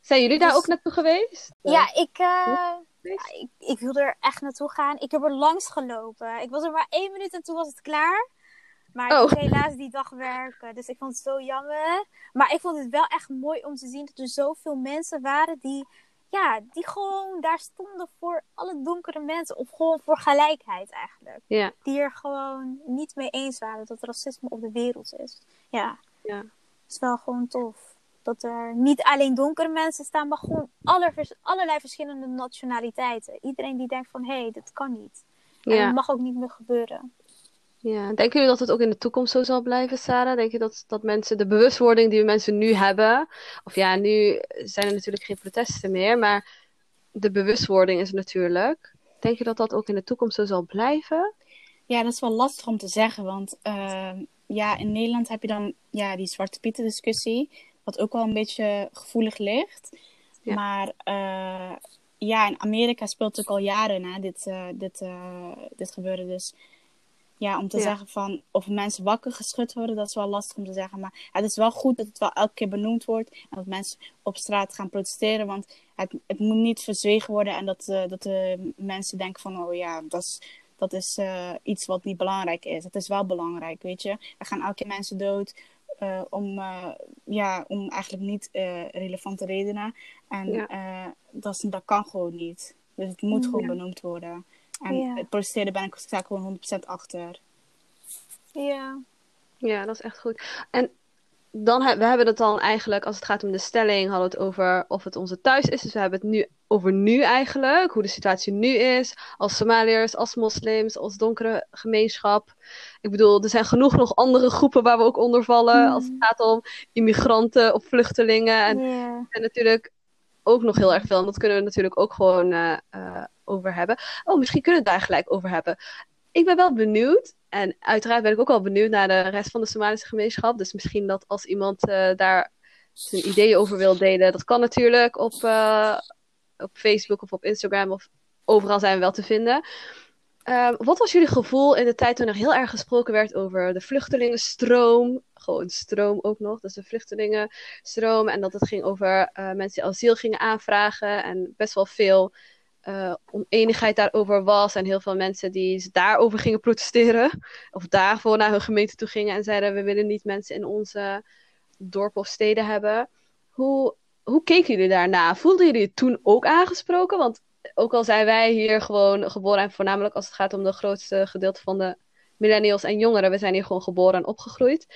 Zijn 0.00 0.22
jullie 0.22 0.38
daar 0.38 0.48
dus 0.48 0.58
ook 0.58 0.66
naartoe 0.66 0.92
geweest? 0.92 1.50
Ja, 1.62 1.94
ik, 1.94 2.18
ik, 3.02 3.48
ik 3.58 3.78
wilde 3.78 4.00
er 4.00 4.16
echt 4.20 4.40
naartoe 4.40 4.70
gaan. 4.70 4.98
Ik 4.98 5.10
heb 5.10 5.22
er 5.22 5.34
langs 5.34 5.68
gelopen. 5.70 6.40
Ik 6.40 6.50
was 6.50 6.62
er 6.62 6.70
maar 6.70 6.86
één 6.88 7.12
minuut 7.12 7.32
en 7.32 7.42
toen 7.42 7.54
was 7.54 7.66
het 7.66 7.80
klaar. 7.80 8.28
Maar 8.98 9.06
ik 9.06 9.12
oh. 9.12 9.20
moest 9.20 9.38
helaas 9.38 9.76
die 9.76 9.90
dag 9.90 10.10
werken. 10.10 10.74
Dus 10.74 10.88
ik 10.88 10.96
vond 10.98 11.12
het 11.12 11.22
zo 11.22 11.40
jammer. 11.40 12.04
Maar 12.32 12.52
ik 12.52 12.60
vond 12.60 12.78
het 12.78 12.88
wel 12.88 13.06
echt 13.06 13.28
mooi 13.28 13.64
om 13.64 13.74
te 13.74 13.86
zien 13.86 14.04
dat 14.06 14.18
er 14.18 14.28
zoveel 14.28 14.74
mensen 14.74 15.20
waren 15.20 15.58
die 15.60 15.86
ja, 16.30 16.60
die 16.72 16.88
gewoon 16.88 17.40
daar 17.40 17.58
stonden 17.58 18.08
voor 18.18 18.42
alle 18.54 18.82
donkere 18.82 19.20
mensen. 19.20 19.56
Of 19.56 19.70
gewoon 19.70 20.00
voor 20.04 20.18
gelijkheid 20.18 20.90
eigenlijk. 20.90 21.40
Ja. 21.46 21.72
Die 21.82 22.00
er 22.00 22.10
gewoon 22.10 22.80
niet 22.86 23.14
mee 23.14 23.28
eens 23.30 23.58
waren 23.58 23.86
dat 23.86 24.02
racisme 24.02 24.48
op 24.48 24.60
de 24.60 24.70
wereld 24.72 25.14
is. 25.16 25.40
Ja. 25.68 25.98
ja. 26.22 26.36
Het 26.36 26.46
is 26.88 26.98
wel 26.98 27.16
gewoon 27.16 27.48
tof. 27.48 27.96
Dat 28.22 28.42
er 28.42 28.74
niet 28.74 29.02
alleen 29.02 29.34
donkere 29.34 29.68
mensen 29.68 30.04
staan, 30.04 30.28
maar 30.28 30.38
gewoon 30.38 30.68
aller, 30.84 31.14
allerlei 31.42 31.80
verschillende 31.80 32.26
nationaliteiten. 32.26 33.38
Iedereen 33.40 33.76
die 33.76 33.88
denkt 33.88 34.10
van, 34.10 34.24
hé, 34.24 34.40
hey, 34.40 34.50
dat 34.50 34.72
kan 34.72 34.92
niet. 34.92 35.24
En 35.62 35.74
ja. 35.74 35.84
dat 35.84 35.94
mag 35.94 36.10
ook 36.10 36.20
niet 36.20 36.34
meer 36.34 36.50
gebeuren. 36.50 37.12
Ja, 37.80 38.06
denken 38.06 38.32
jullie 38.32 38.48
dat 38.48 38.58
het 38.58 38.70
ook 38.70 38.80
in 38.80 38.90
de 38.90 38.98
toekomst 38.98 39.32
zo 39.32 39.42
zal 39.42 39.62
blijven, 39.62 39.98
Sarah? 39.98 40.36
Denk 40.36 40.52
je 40.52 40.58
dat, 40.58 40.84
dat 40.86 41.02
mensen 41.02 41.38
de 41.38 41.46
bewustwording 41.46 42.10
die 42.10 42.24
mensen 42.24 42.58
nu 42.58 42.72
hebben, 42.72 43.28
of 43.64 43.74
ja, 43.74 43.96
nu 43.96 44.40
zijn 44.48 44.86
er 44.86 44.92
natuurlijk 44.92 45.24
geen 45.24 45.38
protesten 45.38 45.90
meer, 45.90 46.18
maar 46.18 46.66
de 47.12 47.30
bewustwording 47.30 48.00
is 48.00 48.12
natuurlijk. 48.12 48.94
Denk 49.20 49.38
je 49.38 49.44
dat 49.44 49.56
dat 49.56 49.72
ook 49.72 49.88
in 49.88 49.94
de 49.94 50.04
toekomst 50.04 50.34
zo 50.34 50.44
zal 50.44 50.62
blijven? 50.62 51.34
Ja, 51.86 52.02
dat 52.02 52.12
is 52.12 52.20
wel 52.20 52.30
lastig 52.30 52.66
om 52.66 52.76
te 52.76 52.88
zeggen, 52.88 53.24
want 53.24 53.56
uh, 53.62 54.10
ja, 54.46 54.76
in 54.76 54.92
Nederland 54.92 55.28
heb 55.28 55.42
je 55.42 55.48
dan 55.48 55.74
ja, 55.90 56.16
die 56.16 56.26
Zwarte 56.26 56.60
Pieten 56.60 56.84
discussie, 56.84 57.50
wat 57.84 57.98
ook 57.98 58.12
wel 58.12 58.22
een 58.22 58.34
beetje 58.34 58.88
gevoelig 58.92 59.38
ligt. 59.38 59.96
Maar 60.42 60.86
uh, 60.86 61.76
ja, 62.18 62.48
in 62.48 62.60
Amerika 62.60 63.06
speelt 63.06 63.36
het 63.36 63.46
ook 63.48 63.56
al 63.56 63.62
jaren 63.62 64.04
hè, 64.04 64.20
dit, 64.20 64.46
uh, 64.46 64.66
dit, 64.74 65.00
uh, 65.00 65.52
dit 65.76 65.92
gebeuren. 65.92 66.28
Dus 66.28 66.54
ja, 67.38 67.58
om 67.58 67.68
te 67.68 67.80
zeggen 67.80 68.08
van 68.08 68.42
of 68.50 68.68
mensen 68.68 69.04
wakker 69.04 69.32
geschud 69.32 69.72
worden, 69.72 69.96
dat 69.96 70.06
is 70.06 70.14
wel 70.14 70.28
lastig 70.28 70.56
om 70.56 70.64
te 70.64 70.72
zeggen. 70.72 71.00
Maar 71.00 71.28
het 71.32 71.44
is 71.44 71.56
wel 71.56 71.70
goed 71.70 71.96
dat 71.96 72.06
het 72.06 72.18
wel 72.18 72.32
elke 72.32 72.54
keer 72.54 72.68
benoemd 72.68 73.04
wordt. 73.04 73.30
En 73.30 73.56
dat 73.56 73.66
mensen 73.66 73.98
op 74.22 74.36
straat 74.36 74.74
gaan 74.74 74.88
protesteren. 74.88 75.46
Want 75.46 75.78
het, 75.94 76.14
het 76.26 76.38
moet 76.38 76.56
niet 76.56 76.80
verzwegen 76.80 77.32
worden. 77.32 77.56
En 77.56 77.66
dat, 77.66 77.86
uh, 77.88 78.02
dat 78.08 78.22
de 78.22 78.72
mensen 78.76 79.18
denken 79.18 79.42
van, 79.42 79.62
oh 79.62 79.74
ja, 79.74 80.02
dat 80.08 80.22
is, 80.22 80.40
dat 80.76 80.92
is 80.92 81.18
uh, 81.18 81.54
iets 81.62 81.86
wat 81.86 82.04
niet 82.04 82.16
belangrijk 82.16 82.64
is. 82.64 82.84
Het 82.84 82.94
is 82.94 83.08
wel 83.08 83.26
belangrijk, 83.26 83.82
weet 83.82 84.02
je. 84.02 84.10
Er 84.38 84.46
gaan 84.46 84.62
elke 84.62 84.74
keer 84.74 84.86
mensen 84.86 85.18
dood. 85.18 85.54
Uh, 86.02 86.20
om, 86.28 86.60
ja, 87.24 87.64
om 87.68 87.88
eigenlijk 87.88 88.22
niet 88.22 88.48
relevante 88.92 89.44
redenen. 89.44 89.94
En 90.28 90.52
ja. 90.52 91.14
dat, 91.30 91.64
dat 91.66 91.82
kan 91.84 92.04
gewoon 92.04 92.36
niet. 92.36 92.74
Dus 92.94 93.08
het 93.08 93.22
moet 93.22 93.44
gewoon 93.44 93.66
benoemd 93.66 94.00
worden. 94.00 94.44
En 94.80 94.98
ja. 94.98 95.14
het 95.14 95.28
protesteren 95.28 95.72
ben 95.72 95.84
ik 95.84 95.94
sta 95.94 96.22
gewoon 96.26 96.58
100% 96.76 96.78
achter. 96.86 97.40
Ja. 98.52 98.98
Ja, 99.56 99.84
dat 99.84 99.94
is 99.94 100.00
echt 100.00 100.18
goed. 100.20 100.66
En 100.70 100.90
dan 101.50 101.98
we 101.98 102.04
hebben 102.04 102.26
het 102.26 102.36
dan 102.36 102.60
eigenlijk, 102.60 103.04
als 103.04 103.16
het 103.16 103.24
gaat 103.24 103.44
om 103.44 103.52
de 103.52 103.58
stelling, 103.58 104.10
hadden 104.10 104.30
we 104.30 104.36
het 104.36 104.46
over 104.46 104.84
of 104.88 105.04
het 105.04 105.16
onze 105.16 105.40
thuis 105.40 105.64
is. 105.64 105.80
Dus 105.80 105.92
we 105.92 105.98
hebben 105.98 106.20
het 106.20 106.28
nu 106.28 106.46
over 106.66 106.92
nu 106.92 107.20
eigenlijk, 107.20 107.92
hoe 107.92 108.02
de 108.02 108.08
situatie 108.08 108.52
nu 108.52 108.68
is. 108.68 109.14
Als 109.36 109.56
Somaliërs, 109.56 110.16
als 110.16 110.34
moslims, 110.34 110.98
als 110.98 111.16
donkere 111.16 111.66
gemeenschap. 111.70 112.54
Ik 113.00 113.10
bedoel, 113.10 113.42
er 113.42 113.48
zijn 113.48 113.64
genoeg 113.64 113.96
nog 113.96 114.14
andere 114.14 114.50
groepen 114.50 114.82
waar 114.82 114.98
we 114.98 115.04
ook 115.04 115.16
onder 115.16 115.44
vallen. 115.44 115.86
Mm. 115.86 115.92
Als 115.92 116.04
het 116.04 116.14
gaat 116.18 116.40
om 116.40 116.62
immigranten 116.92 117.74
of 117.74 117.84
vluchtelingen. 117.84 118.64
En, 118.64 118.78
en 119.30 119.42
natuurlijk 119.42 119.92
ook 120.48 120.62
nog 120.62 120.76
heel 120.76 120.94
erg 120.94 121.04
veel. 121.06 121.18
En 121.18 121.24
dat 121.24 121.38
kunnen 121.38 121.58
we 121.58 121.62
natuurlijk 121.64 121.98
ook 122.00 122.12
gewoon 122.12 122.52
uh, 122.52 122.76
uh, 122.94 123.24
over 123.44 123.74
hebben. 123.74 123.96
Oh, 124.24 124.38
misschien 124.38 124.62
kunnen 124.62 124.82
we 124.82 124.90
het 124.90 124.98
daar 124.98 125.06
gelijk 125.06 125.32
over 125.32 125.50
hebben. 125.50 125.76
Ik 126.32 126.44
ben 126.44 126.56
wel 126.56 126.74
benieuwd. 126.74 127.34
En 127.48 127.76
uiteraard 127.78 128.22
ben 128.22 128.32
ik 128.32 128.40
ook 128.40 128.48
wel 128.48 128.60
benieuwd 128.60 128.90
naar 128.90 129.08
de 129.08 129.20
rest 129.20 129.50
van 129.50 129.60
de 129.60 129.66
Somalische 129.66 130.06
gemeenschap. 130.06 130.58
Dus 130.58 130.72
misschien 130.72 131.06
dat 131.06 131.24
als 131.26 131.44
iemand 131.44 131.88
uh, 131.88 132.10
daar 132.16 132.52
zijn 132.92 133.28
ideeën 133.28 133.56
over 133.56 133.76
wil 133.76 133.96
delen, 133.96 134.32
dat 134.32 134.44
kan 134.44 134.60
natuurlijk 134.60 135.18
op, 135.18 135.32
op 136.56 136.70
Facebook 136.72 137.22
of 137.22 137.32
op 137.32 137.44
Instagram 137.44 137.92
of 137.92 138.08
overal 138.44 138.80
zijn 138.80 138.94
we 138.94 139.00
wel 139.00 139.12
te 139.12 139.22
vinden. 139.22 139.64
Uh, 140.48 140.72
wat 140.76 140.98
was 140.98 141.12
jullie 141.12 141.28
gevoel 141.28 141.76
in 141.76 141.84
de 141.84 141.94
tijd 141.94 142.16
toen 142.16 142.26
er 142.26 142.34
heel 142.34 142.54
erg 142.54 142.70
gesproken 142.70 143.12
werd 143.12 143.34
over 143.34 143.72
de 143.72 143.80
vluchtelingenstroom? 143.80 145.22
Gewoon 145.34 145.68
stroom 145.68 146.18
ook 146.22 146.38
nog, 146.38 146.60
dus 146.60 146.74
de 146.74 146.82
vluchtelingenstroom. 146.82 148.28
En 148.28 148.40
dat 148.40 148.52
het 148.52 148.68
ging 148.68 148.82
over 148.82 149.30
uh, 149.34 149.52
mensen 149.52 149.82
die 149.82 149.84
asiel 149.84 150.14
gingen 150.14 150.38
aanvragen. 150.38 151.24
En 151.24 151.54
best 151.56 151.74
wel 151.74 151.86
veel 151.86 152.34
uh, 152.84 153.14
oneenigheid 153.30 153.96
daarover 153.96 154.44
was. 154.44 154.74
En 154.74 154.84
heel 154.84 155.00
veel 155.00 155.16
mensen 155.16 155.52
die 155.52 155.88
daarover 155.92 156.38
gingen 156.38 156.60
protesteren. 156.60 157.30
Of 157.70 157.86
daarvoor 157.86 158.36
naar 158.36 158.50
hun 158.50 158.60
gemeente 158.60 158.94
toe 158.94 159.08
gingen 159.08 159.34
en 159.34 159.44
zeiden: 159.44 159.74
We 159.74 159.82
willen 159.82 160.06
niet 160.06 160.24
mensen 160.24 160.56
in 160.56 160.64
onze 160.64 161.24
dorpen 161.78 162.20
of 162.20 162.26
steden 162.26 162.66
hebben. 162.66 163.08
Hoe, 163.50 163.94
hoe 164.22 164.42
keken 164.42 164.74
jullie 164.74 164.88
daarna? 164.88 165.34
Voelden 165.34 165.66
jullie 165.66 165.82
het 165.82 165.96
toen 165.96 166.18
ook 166.22 166.46
aangesproken? 166.46 167.18
Want 167.18 167.40
ook 167.78 167.94
al 167.94 168.04
zijn 168.04 168.24
wij 168.24 168.52
hier 168.52 168.80
gewoon 168.80 169.30
geboren 169.30 169.62
en 169.62 169.70
voornamelijk 169.70 170.14
als 170.14 170.26
het 170.26 170.34
gaat 170.34 170.52
om 170.52 170.64
de 170.64 170.72
grootste 170.72 171.26
gedeelte 171.26 171.60
van 171.60 171.78
de 171.78 171.96
millennials 172.36 172.84
en 172.84 172.98
jongeren, 172.98 173.30
we 173.30 173.38
zijn 173.38 173.54
hier 173.54 173.64
gewoon 173.64 173.82
geboren 173.82 174.14
en 174.14 174.26
opgegroeid. 174.26 174.86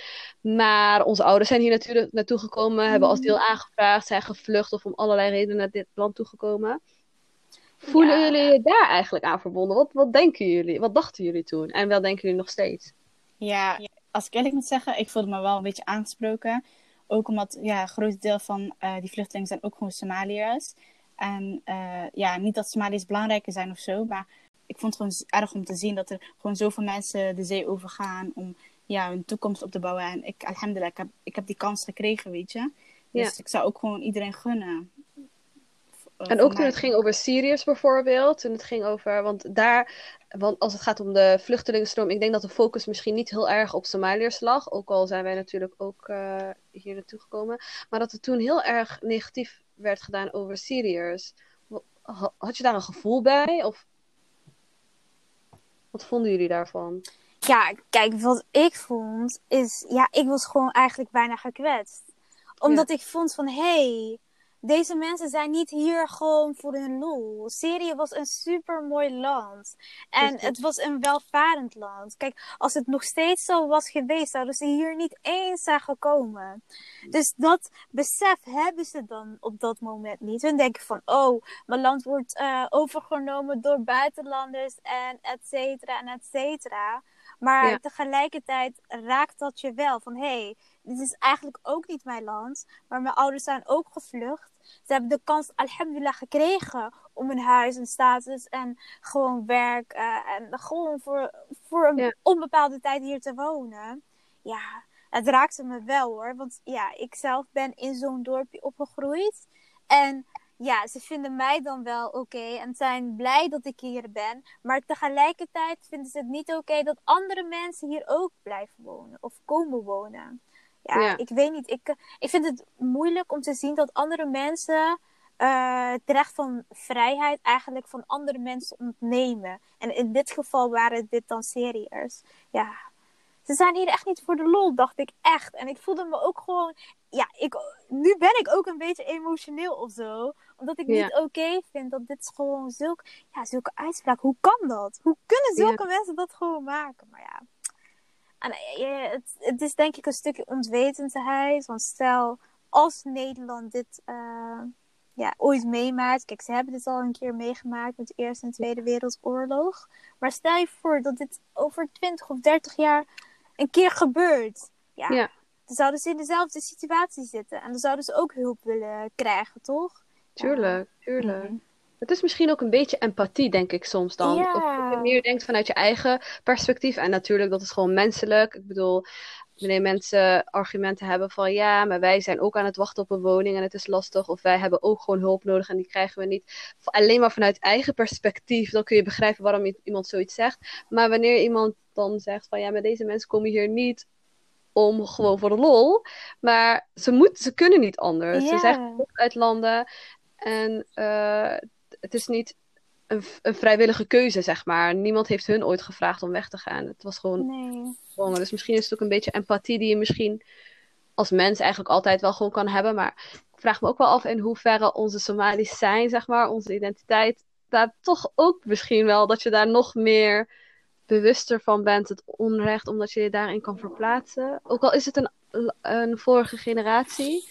Maar 0.40 1.04
onze 1.04 1.24
ouders 1.24 1.48
zijn 1.48 1.60
hier 1.60 1.70
natuurlijk 1.70 2.12
naartoe 2.12 2.38
gekomen, 2.38 2.90
hebben 2.90 3.08
als 3.08 3.20
deel 3.20 3.38
aangevraagd, 3.38 4.06
zijn 4.06 4.22
gevlucht 4.22 4.72
of 4.72 4.84
om 4.84 4.94
allerlei 4.94 5.30
redenen 5.30 5.56
naar 5.56 5.70
dit 5.70 5.86
land 5.94 6.14
toegekomen. 6.14 6.80
Voelen 7.78 8.20
jullie 8.20 8.52
je 8.52 8.60
daar 8.62 8.88
eigenlijk 8.88 9.24
aan 9.24 9.40
verbonden? 9.40 9.76
Wat, 9.76 9.90
wat 9.92 10.12
denken 10.12 10.48
jullie? 10.48 10.80
Wat 10.80 10.94
dachten 10.94 11.24
jullie 11.24 11.44
toen? 11.44 11.68
En 11.68 11.88
wel 11.88 12.00
denken 12.00 12.22
jullie 12.22 12.36
nog 12.36 12.50
steeds? 12.50 12.92
Ja, 13.36 13.78
als 14.10 14.26
ik 14.26 14.34
eerlijk 14.34 14.54
moet 14.54 14.64
zeggen, 14.64 14.98
ik 14.98 15.10
voelde 15.10 15.28
me 15.28 15.40
wel 15.40 15.56
een 15.56 15.62
beetje 15.62 15.84
aangesproken. 15.84 16.64
Ook 17.06 17.28
omdat 17.28 17.58
ja, 17.62 17.82
een 17.82 17.88
groot 17.88 18.20
deel 18.20 18.38
van 18.38 18.74
uh, 18.80 19.00
die 19.00 19.10
vluchtelingen 19.10 19.48
zijn 19.48 19.62
ook 19.62 19.74
gewoon 19.74 19.90
Somaliërs. 19.90 20.74
En 21.22 21.62
uh, 21.64 22.04
ja, 22.12 22.36
niet 22.36 22.54
dat 22.54 22.70
Somaliërs 22.70 23.06
belangrijker 23.06 23.52
zijn 23.52 23.70
of 23.70 23.78
zo, 23.78 24.04
maar 24.04 24.26
ik 24.66 24.78
vond 24.78 24.98
het 24.98 25.02
gewoon 25.02 25.42
erg 25.42 25.52
om 25.52 25.64
te 25.64 25.74
zien 25.74 25.94
dat 25.94 26.10
er 26.10 26.32
gewoon 26.36 26.56
zoveel 26.56 26.84
mensen 26.84 27.36
de 27.36 27.44
zee 27.44 27.68
overgaan 27.68 28.30
om 28.34 28.56
ja, 28.86 29.08
hun 29.08 29.24
toekomst 29.24 29.62
op 29.62 29.70
te 29.70 29.78
bouwen. 29.78 30.04
En 30.04 30.24
ik, 30.24 30.44
alhamdulillah, 30.44 30.90
ik 30.90 30.96
heb, 30.96 31.06
ik 31.22 31.34
heb 31.34 31.46
die 31.46 31.56
kans 31.56 31.84
gekregen, 31.84 32.30
weet 32.30 32.52
je. 32.52 32.70
Dus 33.10 33.38
ik 33.38 33.48
zou 33.48 33.64
ook 33.64 33.78
gewoon 33.78 34.00
iedereen 34.00 34.32
gunnen. 34.32 34.90
En 36.16 36.40
ook 36.40 36.54
toen 36.54 36.64
het 36.64 36.76
ging 36.76 36.94
over 36.94 37.14
Syriërs 37.14 37.64
bijvoorbeeld, 37.64 38.38
toen 38.38 38.52
het 38.52 38.62
ging 38.62 38.84
over, 38.84 39.22
want 39.22 39.54
daar, 39.54 39.92
want 40.28 40.58
als 40.58 40.72
het 40.72 40.82
gaat 40.82 41.00
om 41.00 41.12
de 41.12 41.38
vluchtelingenstroom, 41.40 42.10
ik 42.10 42.20
denk 42.20 42.32
dat 42.32 42.42
de 42.42 42.48
focus 42.48 42.86
misschien 42.86 43.14
niet 43.14 43.30
heel 43.30 43.48
erg 43.48 43.74
op 43.74 43.86
Somaliërs 43.86 44.40
lag, 44.40 44.70
ook 44.72 44.90
al 44.90 45.06
zijn 45.06 45.24
wij 45.24 45.34
natuurlijk 45.34 45.74
ook 45.76 46.08
uh, 46.08 46.50
hier 46.70 46.94
naartoe 46.94 47.20
gekomen, 47.20 47.60
maar 47.90 48.00
dat 48.00 48.12
het 48.12 48.22
toen 48.22 48.38
heel 48.38 48.62
erg 48.62 48.98
negatief 49.00 49.62
werd 49.82 50.02
gedaan 50.02 50.32
over 50.32 50.56
Syriërs. 50.56 51.34
Had 52.38 52.56
je 52.56 52.62
daar 52.62 52.74
een 52.74 52.82
gevoel 52.82 53.22
bij? 53.22 53.64
Of 53.64 53.86
wat 55.90 56.04
vonden 56.04 56.30
jullie 56.30 56.48
daarvan? 56.48 57.04
Ja, 57.38 57.74
kijk, 57.90 58.20
wat 58.20 58.44
ik 58.50 58.74
vond 58.74 59.40
is, 59.48 59.84
ja, 59.88 60.08
ik 60.10 60.26
was 60.26 60.46
gewoon 60.46 60.70
eigenlijk 60.70 61.10
bijna 61.10 61.36
gekwetst. 61.36 62.02
Omdat 62.58 62.90
ik 62.90 63.00
vond 63.00 63.34
van, 63.34 63.48
hé, 63.48 63.62
hey, 63.62 64.18
deze 64.64 64.94
mensen 64.94 65.28
zijn 65.28 65.50
niet 65.50 65.70
hier 65.70 66.08
gewoon 66.08 66.54
voor 66.54 66.72
hun 66.72 66.98
lol. 66.98 67.48
Syrië 67.48 67.94
was 67.94 68.10
een 68.10 68.26
super 68.26 68.82
mooi 68.82 69.14
land. 69.14 69.76
En 70.10 70.40
het 70.40 70.60
was 70.60 70.76
een 70.76 71.00
welvarend 71.00 71.74
land. 71.74 72.16
Kijk, 72.16 72.54
als 72.58 72.74
het 72.74 72.86
nog 72.86 73.02
steeds 73.02 73.44
zo 73.44 73.66
was 73.66 73.90
geweest, 73.90 74.30
zouden 74.30 74.54
ze 74.54 74.64
hier 74.64 74.96
niet 74.96 75.18
eens 75.22 75.62
zijn 75.62 75.80
gekomen. 75.80 76.62
Dus 77.10 77.32
dat 77.36 77.70
besef 77.90 78.44
hebben 78.44 78.84
ze 78.84 79.04
dan 79.04 79.36
op 79.40 79.60
dat 79.60 79.80
moment 79.80 80.20
niet. 80.20 80.42
Hun 80.42 80.56
denken 80.56 80.82
van, 80.82 81.00
oh, 81.04 81.42
mijn 81.66 81.80
land 81.80 82.02
wordt 82.02 82.40
uh, 82.40 82.66
overgenomen 82.68 83.60
door 83.60 83.80
buitenlanders 83.82 84.78
en 84.82 85.18
et 85.20 85.46
cetera 85.46 86.00
en 86.00 86.08
et 86.08 86.24
cetera. 86.24 87.02
Maar 87.38 87.80
tegelijkertijd 87.80 88.80
raakt 88.88 89.38
dat 89.38 89.60
je 89.60 89.72
wel 89.72 90.00
van 90.00 90.16
hé, 90.16 90.42
hey, 90.42 90.56
dit 90.82 91.00
is 91.00 91.12
eigenlijk 91.12 91.58
ook 91.62 91.86
niet 91.86 92.04
mijn 92.04 92.24
land. 92.24 92.66
Maar 92.88 93.02
mijn 93.02 93.14
ouders 93.14 93.44
zijn 93.44 93.62
ook 93.64 93.86
gevlucht. 93.90 94.51
Ze 94.62 94.92
hebben 94.92 95.10
de 95.10 95.20
kans, 95.24 95.50
alhamdulillah, 95.54 96.14
gekregen 96.14 96.92
om 97.12 97.30
een 97.30 97.40
huis, 97.40 97.76
een 97.76 97.86
status 97.86 98.48
en 98.48 98.78
gewoon 99.00 99.46
werk. 99.46 99.94
Uh, 99.96 100.34
en 100.36 100.58
gewoon 100.58 101.00
voor, 101.00 101.30
voor 101.68 101.88
een 101.88 102.16
onbepaalde 102.22 102.80
tijd 102.80 103.02
hier 103.02 103.20
te 103.20 103.34
wonen. 103.34 104.02
Ja, 104.42 104.84
het 105.10 105.28
raakte 105.28 105.64
me 105.64 105.82
wel 105.82 106.08
hoor. 106.08 106.36
Want 106.36 106.60
ja, 106.64 106.94
ik 106.94 107.14
zelf 107.14 107.46
ben 107.50 107.74
in 107.74 107.94
zo'n 107.94 108.22
dorpje 108.22 108.62
opgegroeid. 108.62 109.46
En 109.86 110.26
ja, 110.56 110.86
ze 110.86 111.00
vinden 111.00 111.36
mij 111.36 111.60
dan 111.60 111.82
wel 111.82 112.08
oké 112.08 112.56
en 112.56 112.74
zijn 112.74 113.16
blij 113.16 113.48
dat 113.48 113.66
ik 113.66 113.80
hier 113.80 114.10
ben. 114.10 114.42
Maar 114.62 114.80
tegelijkertijd 114.80 115.86
vinden 115.88 116.10
ze 116.10 116.18
het 116.18 116.26
niet 116.26 116.52
oké 116.52 116.82
dat 116.82 117.00
andere 117.04 117.42
mensen 117.42 117.88
hier 117.88 118.02
ook 118.06 118.30
blijven 118.42 118.84
wonen 118.84 119.18
of 119.20 119.34
komen 119.44 119.82
wonen. 119.82 120.40
Ja, 120.82 121.16
ik 121.16 121.28
weet 121.28 121.52
niet. 121.52 121.70
Ik, 121.70 121.94
ik 122.18 122.28
vind 122.28 122.44
het 122.44 122.64
moeilijk 122.76 123.32
om 123.32 123.40
te 123.40 123.54
zien 123.54 123.74
dat 123.74 123.92
andere 123.92 124.26
mensen 124.26 124.98
uh, 125.38 125.90
het 125.90 126.02
recht 126.04 126.34
van 126.34 126.64
vrijheid 126.70 127.38
eigenlijk 127.42 127.88
van 127.88 128.04
andere 128.06 128.38
mensen 128.38 128.78
ontnemen. 128.78 129.60
En 129.78 129.96
in 129.96 130.12
dit 130.12 130.30
geval 130.30 130.70
waren 130.70 131.06
dit 131.10 131.22
dan 131.28 131.42
Syriërs. 131.42 132.22
Ja, 132.50 132.72
ze 133.44 133.54
zijn 133.54 133.74
hier 133.74 133.86
echt 133.86 134.06
niet 134.06 134.22
voor 134.24 134.36
de 134.36 134.48
lol, 134.48 134.74
dacht 134.74 134.98
ik 134.98 135.10
echt. 135.20 135.54
En 135.54 135.68
ik 135.68 135.78
voelde 135.78 136.04
me 136.04 136.20
ook 136.20 136.40
gewoon, 136.40 136.74
ja, 137.08 137.28
ik, 137.38 137.54
nu 137.88 138.16
ben 138.18 138.38
ik 138.38 138.48
ook 138.54 138.66
een 138.66 138.78
beetje 138.78 139.04
emotioneel 139.04 139.74
of 139.74 139.90
zo. 139.90 140.32
Omdat 140.56 140.78
ik 140.78 140.86
niet 140.86 141.14
oké 141.14 141.60
vind 141.70 141.90
dat 141.90 142.06
dit 142.06 142.30
gewoon 142.34 142.70
zulk, 142.70 143.02
ja, 143.32 143.44
zulke 143.44 143.70
uitspraak. 143.74 144.20
Hoe 144.20 144.36
kan 144.40 144.68
dat? 144.68 145.00
Hoe 145.02 145.16
kunnen 145.26 145.54
zulke 145.54 145.86
mensen 145.86 146.14
dat 146.14 146.32
gewoon 146.32 146.64
maken? 146.64 147.08
Maar 147.10 147.20
ja, 147.20 147.40
en, 148.42 148.50
eh, 148.50 149.10
het, 149.10 149.36
het, 149.38 149.60
is 149.60 149.74
denk 149.74 149.96
ik 149.96 150.06
een 150.06 150.12
stukje 150.12 150.46
ontwetendheid. 150.46 151.66
Want 151.66 151.82
stel, 151.82 152.38
als 152.68 153.02
Nederland 153.04 153.72
dit 153.72 154.02
uh, 154.06 154.60
ja, 155.12 155.34
ooit 155.36 155.64
meemaakt. 155.64 156.24
Kijk, 156.24 156.42
ze 156.42 156.52
hebben 156.52 156.72
dit 156.72 156.86
al 156.86 157.00
een 157.00 157.12
keer 157.12 157.34
meegemaakt 157.34 157.96
met 157.96 158.06
de 158.06 158.14
Eerste 158.16 158.46
en 158.46 158.52
Tweede 158.52 158.82
Wereldoorlog. 158.82 159.88
Maar 160.18 160.32
stel 160.32 160.56
je 160.56 160.66
voor 160.80 161.02
dat 161.02 161.16
dit 161.16 161.40
over 161.52 161.88
20 161.92 162.28
of 162.28 162.40
30 162.40 162.76
jaar 162.76 163.04
een 163.56 163.70
keer 163.70 163.90
gebeurt. 163.90 164.70
Ja, 164.94 165.08
ja. 165.08 165.30
Dan 165.66 165.76
zouden 165.76 166.00
ze 166.00 166.10
in 166.10 166.16
dezelfde 166.16 166.60
situatie 166.60 167.24
zitten. 167.24 167.62
En 167.62 167.70
dan 167.70 167.78
zouden 167.78 168.04
ze 168.04 168.14
ook 168.14 168.34
hulp 168.34 168.58
willen 168.62 169.10
krijgen, 169.14 169.60
toch? 169.60 170.04
Tuurlijk, 170.32 170.88
tuurlijk. 171.00 171.50
Mhm. 171.50 171.58
Het 172.02 172.10
is 172.10 172.22
misschien 172.22 172.50
ook 172.50 172.60
een 172.60 172.70
beetje 172.70 172.98
empathie, 172.98 173.50
denk 173.50 173.72
ik 173.72 173.84
soms 173.84 174.16
dan. 174.16 174.36
Ja. 174.36 174.54
Of 174.54 174.90
je 174.90 174.98
meer 175.02 175.22
denkt 175.22 175.44
vanuit 175.44 175.66
je 175.66 175.72
eigen 175.72 176.20
perspectief. 176.42 176.96
En 176.96 177.10
natuurlijk, 177.10 177.50
dat 177.50 177.62
is 177.62 177.70
gewoon 177.70 177.94
menselijk. 177.94 178.54
Ik 178.54 178.66
bedoel, 178.66 179.04
wanneer 179.58 179.80
mensen 179.80 180.44
argumenten 180.44 181.06
hebben 181.06 181.30
van 181.30 181.52
ja, 181.52 181.84
maar 181.84 182.00
wij 182.00 182.20
zijn 182.20 182.40
ook 182.40 182.56
aan 182.56 182.64
het 182.64 182.76
wachten 182.76 183.02
op 183.02 183.10
een 183.10 183.20
woning 183.20 183.56
en 183.56 183.62
het 183.62 183.74
is 183.74 183.86
lastig. 183.86 184.28
Of 184.28 184.42
wij 184.42 184.58
hebben 184.58 184.82
ook 184.82 185.00
gewoon 185.00 185.20
hulp 185.20 185.44
nodig 185.44 185.68
en 185.68 185.76
die 185.76 185.86
krijgen 185.86 186.22
we 186.22 186.28
niet. 186.28 186.74
Alleen 186.84 187.20
maar 187.20 187.32
vanuit 187.32 187.58
eigen 187.58 187.94
perspectief, 187.94 188.70
dan 188.70 188.84
kun 188.84 188.96
je 188.96 189.02
begrijpen 189.02 189.42
waarom 189.42 189.74
iemand 189.82 190.06
zoiets 190.06 190.34
zegt. 190.34 190.84
Maar 190.88 191.08
wanneer 191.08 191.42
iemand 191.42 191.74
dan 191.92 192.20
zegt 192.20 192.48
van 192.48 192.60
ja, 192.60 192.70
maar 192.70 192.82
deze 192.82 193.04
mensen 193.04 193.28
komen 193.28 193.50
hier 193.50 193.68
niet 193.68 194.06
om 194.72 195.06
gewoon 195.06 195.38
voor 195.38 195.48
de 195.48 195.56
lol. 195.56 196.02
Maar 196.40 196.88
ze, 196.94 197.10
moeten, 197.12 197.42
ze 197.42 197.54
kunnen 197.54 197.80
niet 197.80 197.96
anders. 197.96 198.48
Ze 198.48 198.58
zijn 198.58 199.06
uit 199.12 199.34
landen. 199.34 199.86
En 200.36 200.86
uh, 200.94 201.56
het 202.02 202.14
is 202.14 202.26
niet 202.26 202.54
een, 203.06 203.24
een, 203.42 203.54
vrijwillige 203.54 204.06
keuze, 204.06 204.42
zeg 204.42 204.66
maar. 204.66 204.94
Niemand 204.94 205.26
heeft 205.26 205.46
hun 205.46 205.64
ooit 205.64 205.82
gevraagd 205.82 206.22
om 206.22 206.30
weg 206.30 206.48
te 206.48 206.58
gaan. 206.58 206.86
Het 206.86 207.02
was 207.02 207.18
gewoon 207.18 207.46
nee. 207.46 208.34
Dus 208.34 208.50
misschien 208.50 208.74
is 208.74 208.84
het 208.84 208.92
ook 208.94 209.00
een 209.00 209.08
beetje 209.08 209.30
empathie 209.30 209.78
die 209.78 209.88
je 209.88 209.96
misschien 209.96 210.42
als 211.14 211.30
mens 211.30 211.58
eigenlijk 211.58 211.90
altijd 211.90 212.20
wel 212.20 212.32
gewoon 212.32 212.52
kan 212.52 212.68
hebben. 212.68 212.94
Maar 212.94 213.30
ik 213.32 213.60
vraag 213.60 213.80
me 213.80 213.88
ook 213.88 213.98
wel 213.98 214.06
af 214.06 214.24
in 214.24 214.38
hoeverre 214.38 214.92
onze 214.92 215.18
Somali's 215.18 215.78
zijn, 215.78 216.08
zeg 216.08 216.26
maar, 216.26 216.48
onze 216.48 216.74
identiteit. 216.74 217.44
Daar 217.68 217.94
toch 218.00 218.30
ook 218.34 218.64
misschien 218.64 219.04
wel 219.04 219.26
dat 219.26 219.42
je 219.42 219.50
daar 219.50 219.68
nog 219.68 219.94
meer 219.94 220.48
bewuster 221.06 221.60
van 221.60 221.84
bent, 221.84 222.08
het 222.08 222.22
onrecht, 222.24 222.86
omdat 222.86 223.12
je 223.12 223.20
je 223.20 223.30
daarin 223.30 223.60
kan 223.60 223.78
verplaatsen. 223.78 224.60
Ook 224.62 224.82
al 224.82 224.92
is 224.92 225.04
het 225.04 225.16
een, 225.16 225.30
een 225.80 226.18
vorige 226.18 226.56
generatie. 226.56 227.48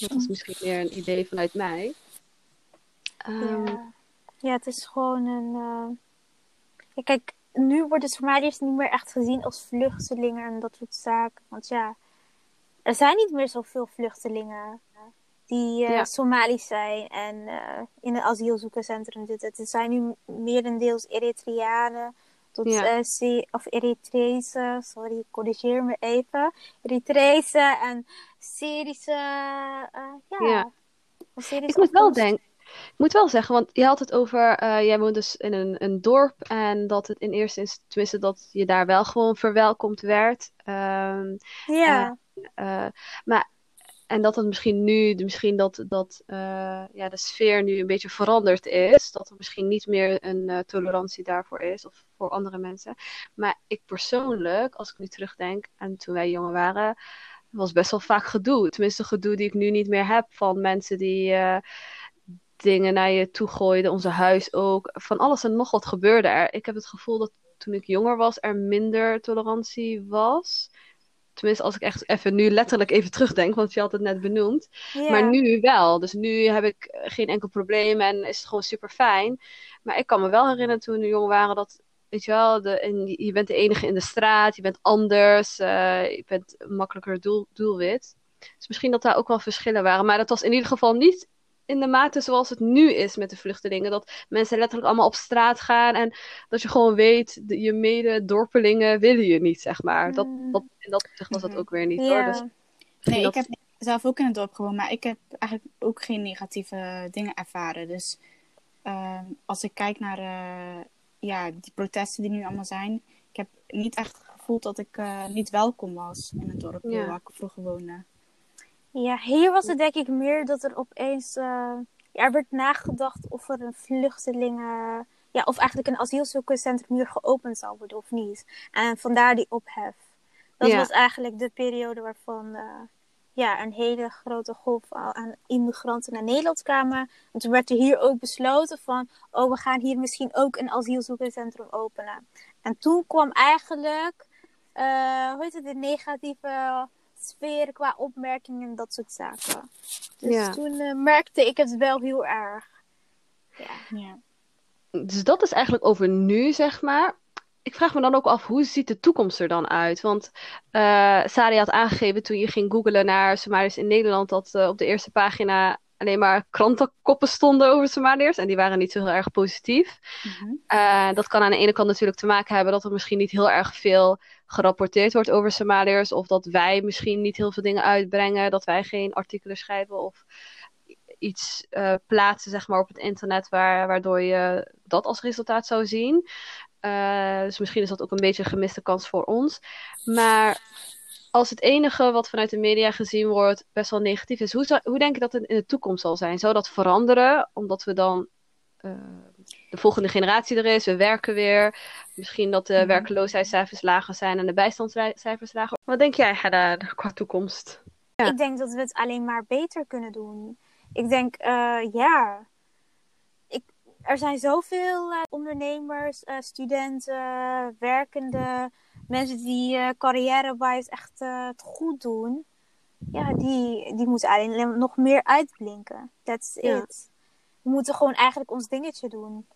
Dat 0.00 0.10
is 0.10 0.26
misschien 0.28 0.56
meer 0.60 0.80
een 0.80 0.98
idee 0.98 1.26
vanuit 1.26 1.54
mij. 1.54 1.94
Um, 3.28 3.92
ja. 4.36 4.52
het 4.52 4.66
is 4.66 4.86
gewoon 4.86 5.26
een. 5.26 5.54
Uh... 5.54 5.96
Ja, 6.94 7.02
kijk, 7.02 7.32
nu 7.52 7.86
worden 7.86 8.08
Somaliërs 8.08 8.58
niet 8.58 8.76
meer 8.76 8.90
echt 8.90 9.12
gezien 9.12 9.44
als 9.44 9.66
vluchtelingen 9.68 10.46
en 10.46 10.60
dat 10.60 10.76
soort 10.76 10.94
zaken. 10.94 11.44
Want 11.48 11.68
ja, 11.68 11.96
er 12.82 12.94
zijn 12.94 13.16
niet 13.16 13.30
meer 13.30 13.48
zoveel 13.48 13.86
vluchtelingen 13.86 14.80
die 15.50 15.88
uh, 15.88 16.04
Somalisch 16.04 16.66
zijn 16.66 17.08
en 17.08 17.36
uh, 17.36 17.80
in 18.00 18.16
een 18.16 18.22
asielzoekerscentrum 18.22 19.26
zitten. 19.26 19.52
Er 19.56 19.66
zijn 19.66 19.90
nu 19.90 20.14
merendeels 20.24 21.06
Eritreanen 21.08 22.14
tot 22.50 22.66
ja. 22.66 23.02
of 23.50 23.66
Eritrese, 23.66 24.78
sorry, 24.82 25.22
corrigeer 25.30 25.84
me 25.84 25.96
even. 26.00 26.52
Eritrese 26.82 27.78
en 27.82 28.06
Syrische, 28.38 29.10
ja. 29.12 30.20
ja. 30.28 30.70
ik 31.50 31.76
moet 31.76 31.90
wel 31.90 32.12
denken, 32.12 32.44
ik 32.92 32.94
moet 32.96 33.12
wel 33.12 33.28
zeggen, 33.28 33.54
want 33.54 33.70
je 33.72 33.84
had 33.84 33.98
het 33.98 34.12
over, 34.12 34.62
uh, 34.62 34.82
jij 34.84 34.98
woont 34.98 35.14
dus 35.14 35.36
in 35.36 35.52
een, 35.52 35.84
een 35.84 36.00
dorp 36.00 36.42
en 36.42 36.86
dat 36.86 37.06
het 37.06 37.18
in 37.18 37.32
eerste 37.32 37.60
instantie, 37.60 37.88
tenminste 37.88 38.18
dat 38.18 38.48
je 38.52 38.66
daar 38.66 38.86
wel 38.86 39.04
gewoon 39.04 39.36
verwelkomd 39.36 40.00
werd. 40.00 40.50
Um, 40.64 41.36
ja. 41.66 42.18
Uh, 42.54 42.86
maar, 43.24 43.50
en 44.06 44.22
dat 44.22 44.36
het 44.36 44.46
misschien 44.46 44.84
nu, 44.84 45.14
misschien 45.14 45.56
dat, 45.56 45.84
dat 45.88 46.22
uh, 46.26 46.84
ja, 46.92 47.08
de 47.08 47.16
sfeer 47.16 47.62
nu 47.62 47.78
een 47.78 47.86
beetje 47.86 48.08
veranderd 48.08 48.66
is. 48.66 49.10
Dat 49.10 49.30
er 49.30 49.36
misschien 49.36 49.68
niet 49.68 49.86
meer 49.86 50.24
een 50.24 50.64
tolerantie 50.66 51.24
daarvoor 51.24 51.60
is 51.60 51.86
of 51.86 52.04
voor 52.16 52.28
andere 52.28 52.58
mensen. 52.58 52.94
Maar 53.34 53.60
ik 53.66 53.82
persoonlijk, 53.86 54.74
als 54.74 54.90
ik 54.90 54.98
nu 54.98 55.06
terugdenk 55.06 55.66
aan 55.76 55.96
toen 55.96 56.14
wij 56.14 56.30
jonger 56.30 56.52
waren, 56.52 56.96
was 57.50 57.72
best 57.72 57.90
wel 57.90 58.00
vaak 58.00 58.24
gedoe. 58.24 58.68
Tenminste, 58.68 59.04
gedoe 59.04 59.36
die 59.36 59.46
ik 59.46 59.54
nu 59.54 59.70
niet 59.70 59.88
meer 59.88 60.06
heb 60.06 60.26
van 60.28 60.60
mensen 60.60 60.98
die 60.98 61.34
dingen 62.62 62.94
naar 62.94 63.10
je 63.10 63.30
toe 63.30 63.48
gooiden. 63.48 63.90
Onze 63.90 64.08
huis 64.08 64.52
ook. 64.52 64.90
Van 64.92 65.18
alles 65.18 65.44
en 65.44 65.56
nog 65.56 65.70
wat 65.70 65.86
gebeurde 65.86 66.28
er. 66.28 66.54
Ik 66.54 66.66
heb 66.66 66.74
het 66.74 66.86
gevoel 66.86 67.18
dat 67.18 67.32
toen 67.56 67.74
ik 67.74 67.86
jonger 67.86 68.16
was, 68.16 68.38
er 68.40 68.56
minder 68.56 69.20
tolerantie 69.20 70.04
was. 70.08 70.70
Tenminste, 71.32 71.64
als 71.64 71.74
ik 71.74 71.80
echt 71.80 72.08
even 72.08 72.34
nu 72.34 72.50
letterlijk 72.50 72.90
even 72.90 73.10
terugdenk, 73.10 73.54
want 73.54 73.72
je 73.72 73.80
had 73.80 73.92
het 73.92 74.00
net 74.00 74.20
benoemd. 74.20 74.68
Maar 75.10 75.28
nu 75.28 75.60
wel. 75.60 75.98
Dus 75.98 76.12
nu 76.12 76.46
heb 76.46 76.64
ik 76.64 76.98
geen 77.04 77.26
enkel 77.26 77.48
probleem 77.48 78.00
en 78.00 78.24
is 78.24 78.36
het 78.36 78.46
gewoon 78.46 78.62
super 78.62 78.88
fijn. 78.88 79.40
Maar 79.82 79.98
ik 79.98 80.06
kan 80.06 80.20
me 80.20 80.28
wel 80.28 80.48
herinneren 80.48 80.80
toen 80.80 80.98
we 80.98 81.06
jong 81.06 81.28
waren 81.28 81.56
dat, 81.56 81.80
weet 82.08 82.24
je 82.24 82.30
wel, 82.30 82.62
de, 82.62 83.14
je 83.16 83.32
bent 83.32 83.46
de 83.46 83.54
enige 83.54 83.86
in 83.86 83.94
de 83.94 84.00
straat, 84.00 84.56
je 84.56 84.62
bent 84.62 84.78
anders, 84.82 85.58
uh, 85.58 86.10
je 86.10 86.24
bent 86.26 86.56
makkelijker 86.68 87.20
doel, 87.20 87.46
doelwit. 87.52 88.16
Dus 88.38 88.68
misschien 88.68 88.90
dat 88.90 89.02
daar 89.02 89.16
ook 89.16 89.28
wel 89.28 89.38
verschillen 89.38 89.82
waren. 89.82 90.06
Maar 90.06 90.18
dat 90.18 90.28
was 90.28 90.42
in 90.42 90.52
ieder 90.52 90.68
geval 90.68 90.92
niet 90.92 91.28
in 91.70 91.80
de 91.80 91.86
mate 91.86 92.20
zoals 92.20 92.48
het 92.48 92.60
nu 92.60 92.92
is 92.94 93.16
met 93.16 93.30
de 93.30 93.36
vluchtelingen. 93.36 93.90
Dat 93.90 94.24
mensen 94.28 94.58
letterlijk 94.58 94.88
allemaal 94.88 95.06
op 95.06 95.14
straat 95.14 95.60
gaan 95.60 95.94
en 95.94 96.12
dat 96.48 96.62
je 96.62 96.68
gewoon 96.68 96.94
weet, 96.94 97.48
de, 97.48 97.60
je 97.60 97.72
mede-dorpelingen 97.72 98.98
willen 99.00 99.24
je 99.26 99.40
niet, 99.40 99.60
zeg 99.60 99.82
maar. 99.82 100.12
Dat, 100.12 100.26
Mm. 100.26 100.52
dat, 100.52 100.62
in 100.78 100.90
dat 100.90 101.04
opzicht 101.04 101.30
was 101.30 101.40
dat 101.42 101.50
Mhm. 101.50 101.58
ook 101.58 101.70
weer 101.70 101.86
niet 101.86 102.00
Ja. 102.00 102.08
hoor. 102.08 102.24
Dus, 102.32 102.42
Nee, 103.14 103.22
dat- 103.22 103.36
ik 103.36 103.42
heb 103.44 103.58
zelf 103.78 104.04
ook 104.04 104.18
in 104.18 104.24
het 104.26 104.34
dorp 104.34 104.52
gewoond, 104.54 104.76
maar 104.76 104.92
ik 104.92 105.02
heb 105.02 105.16
eigenlijk 105.38 105.72
ook 105.78 106.02
geen 106.04 106.22
negatieve 106.22 107.08
dingen 107.10 107.34
ervaren. 107.34 107.88
Dus 107.88 108.18
ehm, 108.82 109.24
als 109.44 109.62
ik 109.64 109.74
kijk 109.74 109.98
naar 109.98 110.18
eh, 110.18 110.84
ja, 111.18 111.50
die 111.50 111.72
protesten 111.74 112.22
die 112.22 112.32
nu 112.32 112.44
allemaal 112.44 112.64
zijn, 112.64 113.02
ik 113.30 113.36
heb 113.36 113.46
niet 113.68 113.94
echt 113.94 114.16
gevoeld 114.36 114.62
dat 114.62 114.78
ik 114.78 114.96
eh, 114.96 115.26
niet 115.26 115.50
welkom 115.50 115.94
was 115.94 116.32
in 116.40 116.48
het 116.48 116.60
dorp 116.60 116.82
Ja. 116.82 117.06
waar 117.06 117.16
ik 117.24 117.34
vroeger 117.34 117.62
woonde. 117.62 118.02
Ja, 118.92 119.16
hier 119.18 119.52
was 119.52 119.66
het 119.66 119.78
denk 119.78 119.94
ik 119.94 120.08
meer 120.08 120.44
dat 120.44 120.62
er 120.62 120.76
opeens... 120.76 121.36
eh, 121.36 121.72
ja, 122.12 122.24
er 122.24 122.30
werd 122.32 122.50
nagedacht 122.50 123.28
of 123.28 123.48
er 123.48 123.60
een 123.60 123.74
vluchtelingen... 123.74 125.06
Ja, 125.32 125.42
of 125.44 125.58
eigenlijk 125.58 125.88
een 125.88 125.98
asielzoekerscentrum 125.98 126.96
hier 126.96 127.06
geopend 127.06 127.58
zou 127.58 127.76
worden 127.78 127.96
of 127.96 128.10
niet. 128.10 128.44
En 128.70 128.96
vandaar 128.98 129.34
die 129.34 129.46
ophef. 129.48 129.94
Dat 130.56 130.68
Ja. 130.70 130.76
was 130.76 130.88
eigenlijk 130.90 131.38
de 131.38 131.48
periode 131.54 132.00
waarvan 132.00 132.54
eh, 132.54 132.62
ja, 133.32 133.62
een 133.62 133.72
hele 133.72 134.08
grote 134.08 134.54
golf 134.54 134.82
aan 134.88 135.34
immigranten 135.46 136.12
naar 136.12 136.22
Nederland 136.22 136.62
kwamen. 136.62 137.10
En 137.32 137.40
toen 137.40 137.50
werd 137.50 137.70
er 137.70 137.76
hier 137.76 137.98
ook 137.98 138.18
besloten 138.18 138.78
van... 138.78 139.08
Oh, 139.30 139.50
we 139.50 139.56
gaan 139.56 139.80
hier 139.80 139.98
misschien 139.98 140.30
ook 140.32 140.56
een 140.56 140.70
asielzoekerscentrum 140.70 141.66
openen. 141.70 142.26
En 142.62 142.78
toen 142.78 143.04
kwam 143.06 143.30
eigenlijk... 143.30 144.26
eh, 144.72 145.32
hoe 145.32 145.42
heet 145.42 145.52
het? 145.52 145.64
De 145.64 145.74
negatieve 145.74 146.88
sfeer 147.22 147.72
qua 147.72 147.94
opmerkingen 147.96 148.68
en 148.68 148.74
dat 148.76 148.94
soort 148.94 149.12
zaken. 149.12 149.70
Dus 150.18 150.34
Ja. 150.34 150.50
toen 150.50 150.80
eh, 150.80 150.94
merkte 150.94 151.46
ik 151.46 151.56
het 151.56 151.76
wel 151.76 152.00
heel 152.00 152.26
erg. 152.26 152.66
Ja. 153.56 153.98
Ja. 153.98 154.18
dus 154.90 155.24
dat 155.24 155.42
is 155.42 155.52
eigenlijk 155.52 155.84
over 155.84 156.08
nu, 156.08 156.52
zeg 156.52 156.82
maar. 156.82 157.14
Ik 157.62 157.74
vraag 157.74 157.94
me 157.94 158.00
dan 158.00 158.14
ook 158.14 158.26
af, 158.26 158.46
hoe 158.46 158.64
ziet 158.64 158.86
de 158.88 159.00
toekomst 159.00 159.40
er 159.40 159.48
dan 159.48 159.68
uit? 159.68 160.00
Want 160.00 160.30
eh 160.70 161.26
Sari 161.26 161.56
had 161.56 161.70
aangegeven 161.70 162.22
toen 162.22 162.38
je 162.38 162.46
ging 162.48 162.72
googlen 162.72 163.04
naar 163.06 163.38
Somaliërs 163.38 163.78
in 163.78 163.86
Nederland, 163.86 164.28
dat 164.28 164.54
eh, 164.54 164.68
op 164.68 164.78
de 164.78 164.86
eerste 164.86 165.10
pagina 165.10 165.78
alleen 166.00 166.18
maar 166.18 166.46
krantenkoppen 166.50 167.28
stonden 167.28 167.70
over 167.70 167.88
Somaliërs. 167.88 168.38
En 168.38 168.46
die 168.46 168.56
waren 168.56 168.78
niet 168.78 168.92
zo 168.92 168.98
heel 168.98 169.14
erg 169.14 169.30
positief. 169.30 169.98
Mhm. 170.22 170.52
Eh, 170.66 171.12
dat 171.12 171.28
kan 171.28 171.42
aan 171.42 171.50
de 171.50 171.56
ene 171.56 171.72
kant 171.72 171.88
natuurlijk 171.88 172.18
te 172.18 172.26
maken 172.26 172.54
hebben 172.54 172.72
dat 172.72 172.84
er 172.84 172.92
misschien 172.92 173.18
niet 173.18 173.30
heel 173.30 173.50
erg 173.50 173.76
veel 173.76 174.18
gerapporteerd 174.46 175.12
wordt 175.12 175.30
over 175.30 175.52
Somaliërs. 175.52 176.12
Of 176.12 176.26
dat 176.26 176.44
wij 176.44 176.80
misschien 176.82 177.20
niet 177.20 177.36
heel 177.36 177.52
veel 177.52 177.62
dingen 177.62 177.84
uitbrengen. 177.84 178.50
Dat 178.50 178.64
wij 178.64 178.82
geen 178.82 179.12
artikelen 179.12 179.56
schrijven 179.56 180.02
of 180.02 180.24
iets 181.18 181.66
eh, 181.70 181.94
plaatsen 182.06 182.50
zeg 182.50 182.68
maar, 182.68 182.80
op 182.80 182.88
het 182.88 182.98
internet 182.98 183.48
waar, 183.48 183.86
waardoor 183.86 184.20
je 184.20 184.72
dat 184.84 185.04
als 185.04 185.20
resultaat 185.20 185.66
zou 185.66 185.86
zien. 185.86 186.28
Eh, 186.80 187.40
dus 187.40 187.58
misschien 187.58 187.82
is 187.82 187.88
dat 187.88 188.02
ook 188.02 188.10
een 188.10 188.20
beetje 188.20 188.42
een 188.42 188.50
gemiste 188.50 188.82
kans 188.82 189.08
voor 189.08 189.24
ons. 189.24 189.60
Maar 190.04 190.60
als 191.30 191.50
het 191.50 191.62
enige 191.62 192.10
wat 192.12 192.28
vanuit 192.28 192.50
de 192.50 192.58
media 192.58 192.90
gezien 192.90 193.28
wordt 193.28 193.64
best 193.72 193.90
wel 193.90 194.00
negatief 194.00 194.40
is, 194.40 194.52
hoe, 194.52 194.64
zou, 194.64 194.80
hoe 194.84 194.98
denk 194.98 195.14
je 195.14 195.20
dat 195.20 195.32
het 195.32 195.44
in 195.44 195.56
de 195.56 195.66
toekomst 195.66 196.02
zal 196.02 196.16
zijn? 196.16 196.38
Zou 196.38 196.54
dat 196.54 196.68
veranderen 196.68 197.50
omdat 197.52 197.84
we 197.84 197.92
dan 197.92 198.26
eh, 198.76 198.90
de 199.70 199.76
volgende 199.76 200.08
generatie 200.08 200.56
er 200.56 200.64
is, 200.64 200.84
we 200.84 200.96
werken 200.96 201.34
weer, 201.34 201.76
misschien 202.14 202.50
dat 202.50 202.66
de 202.66 202.74
Mhm. 202.74 202.86
werkloosheidscijfers 202.86 203.82
lager 203.82 204.14
zijn 204.14 204.38
en 204.38 204.46
de 204.46 204.52
bijstandscijfers 204.52 205.52
lager. 205.52 205.78
Wat 205.84 205.98
denk 205.98 206.14
jij, 206.14 206.34
Hedda, 206.34 206.76
qua 206.76 207.10
toekomst? 207.12 207.82
Ja. 208.14 208.26
Ik 208.26 208.36
denk 208.36 208.58
dat 208.58 208.72
we 208.72 208.80
het 208.80 208.92
alleen 208.92 209.24
maar 209.24 209.44
beter 209.48 209.86
kunnen 209.86 210.12
doen. 210.12 210.58
Ik 210.92 211.08
denk, 211.08 211.34
eh, 211.36 211.92
ja. 211.92 212.46
Ik, 213.48 213.62
er 214.02 214.18
zijn 214.18 214.38
zoveel 214.38 215.12
eh, 215.12 215.22
ondernemers, 215.28 216.24
eh, 216.24 216.36
studenten, 216.38 217.76
werkenden, 217.78 218.72
mensen 219.10 219.44
die 219.44 219.76
eh 219.76 219.88
carrière-wise 219.98 220.90
echt 220.90 221.12
eh, 221.18 221.46
het 221.46 221.62
goed 221.64 222.02
doen. 222.02 222.44
Ja, 223.12 223.32
die, 223.32 223.96
die 223.96 224.06
moeten 224.06 224.28
alleen 224.28 224.78
nog 224.78 224.96
meer 224.96 225.24
uitblinken. 225.24 226.10
That's 226.22 226.58
Ja. 226.60 226.76
it. 226.76 227.08
We 227.62 227.70
moeten 227.70 227.94
gewoon 227.94 228.14
eigenlijk 228.14 228.50
ons 228.50 228.68
dingetje 228.68 229.08
doen. 229.08 229.46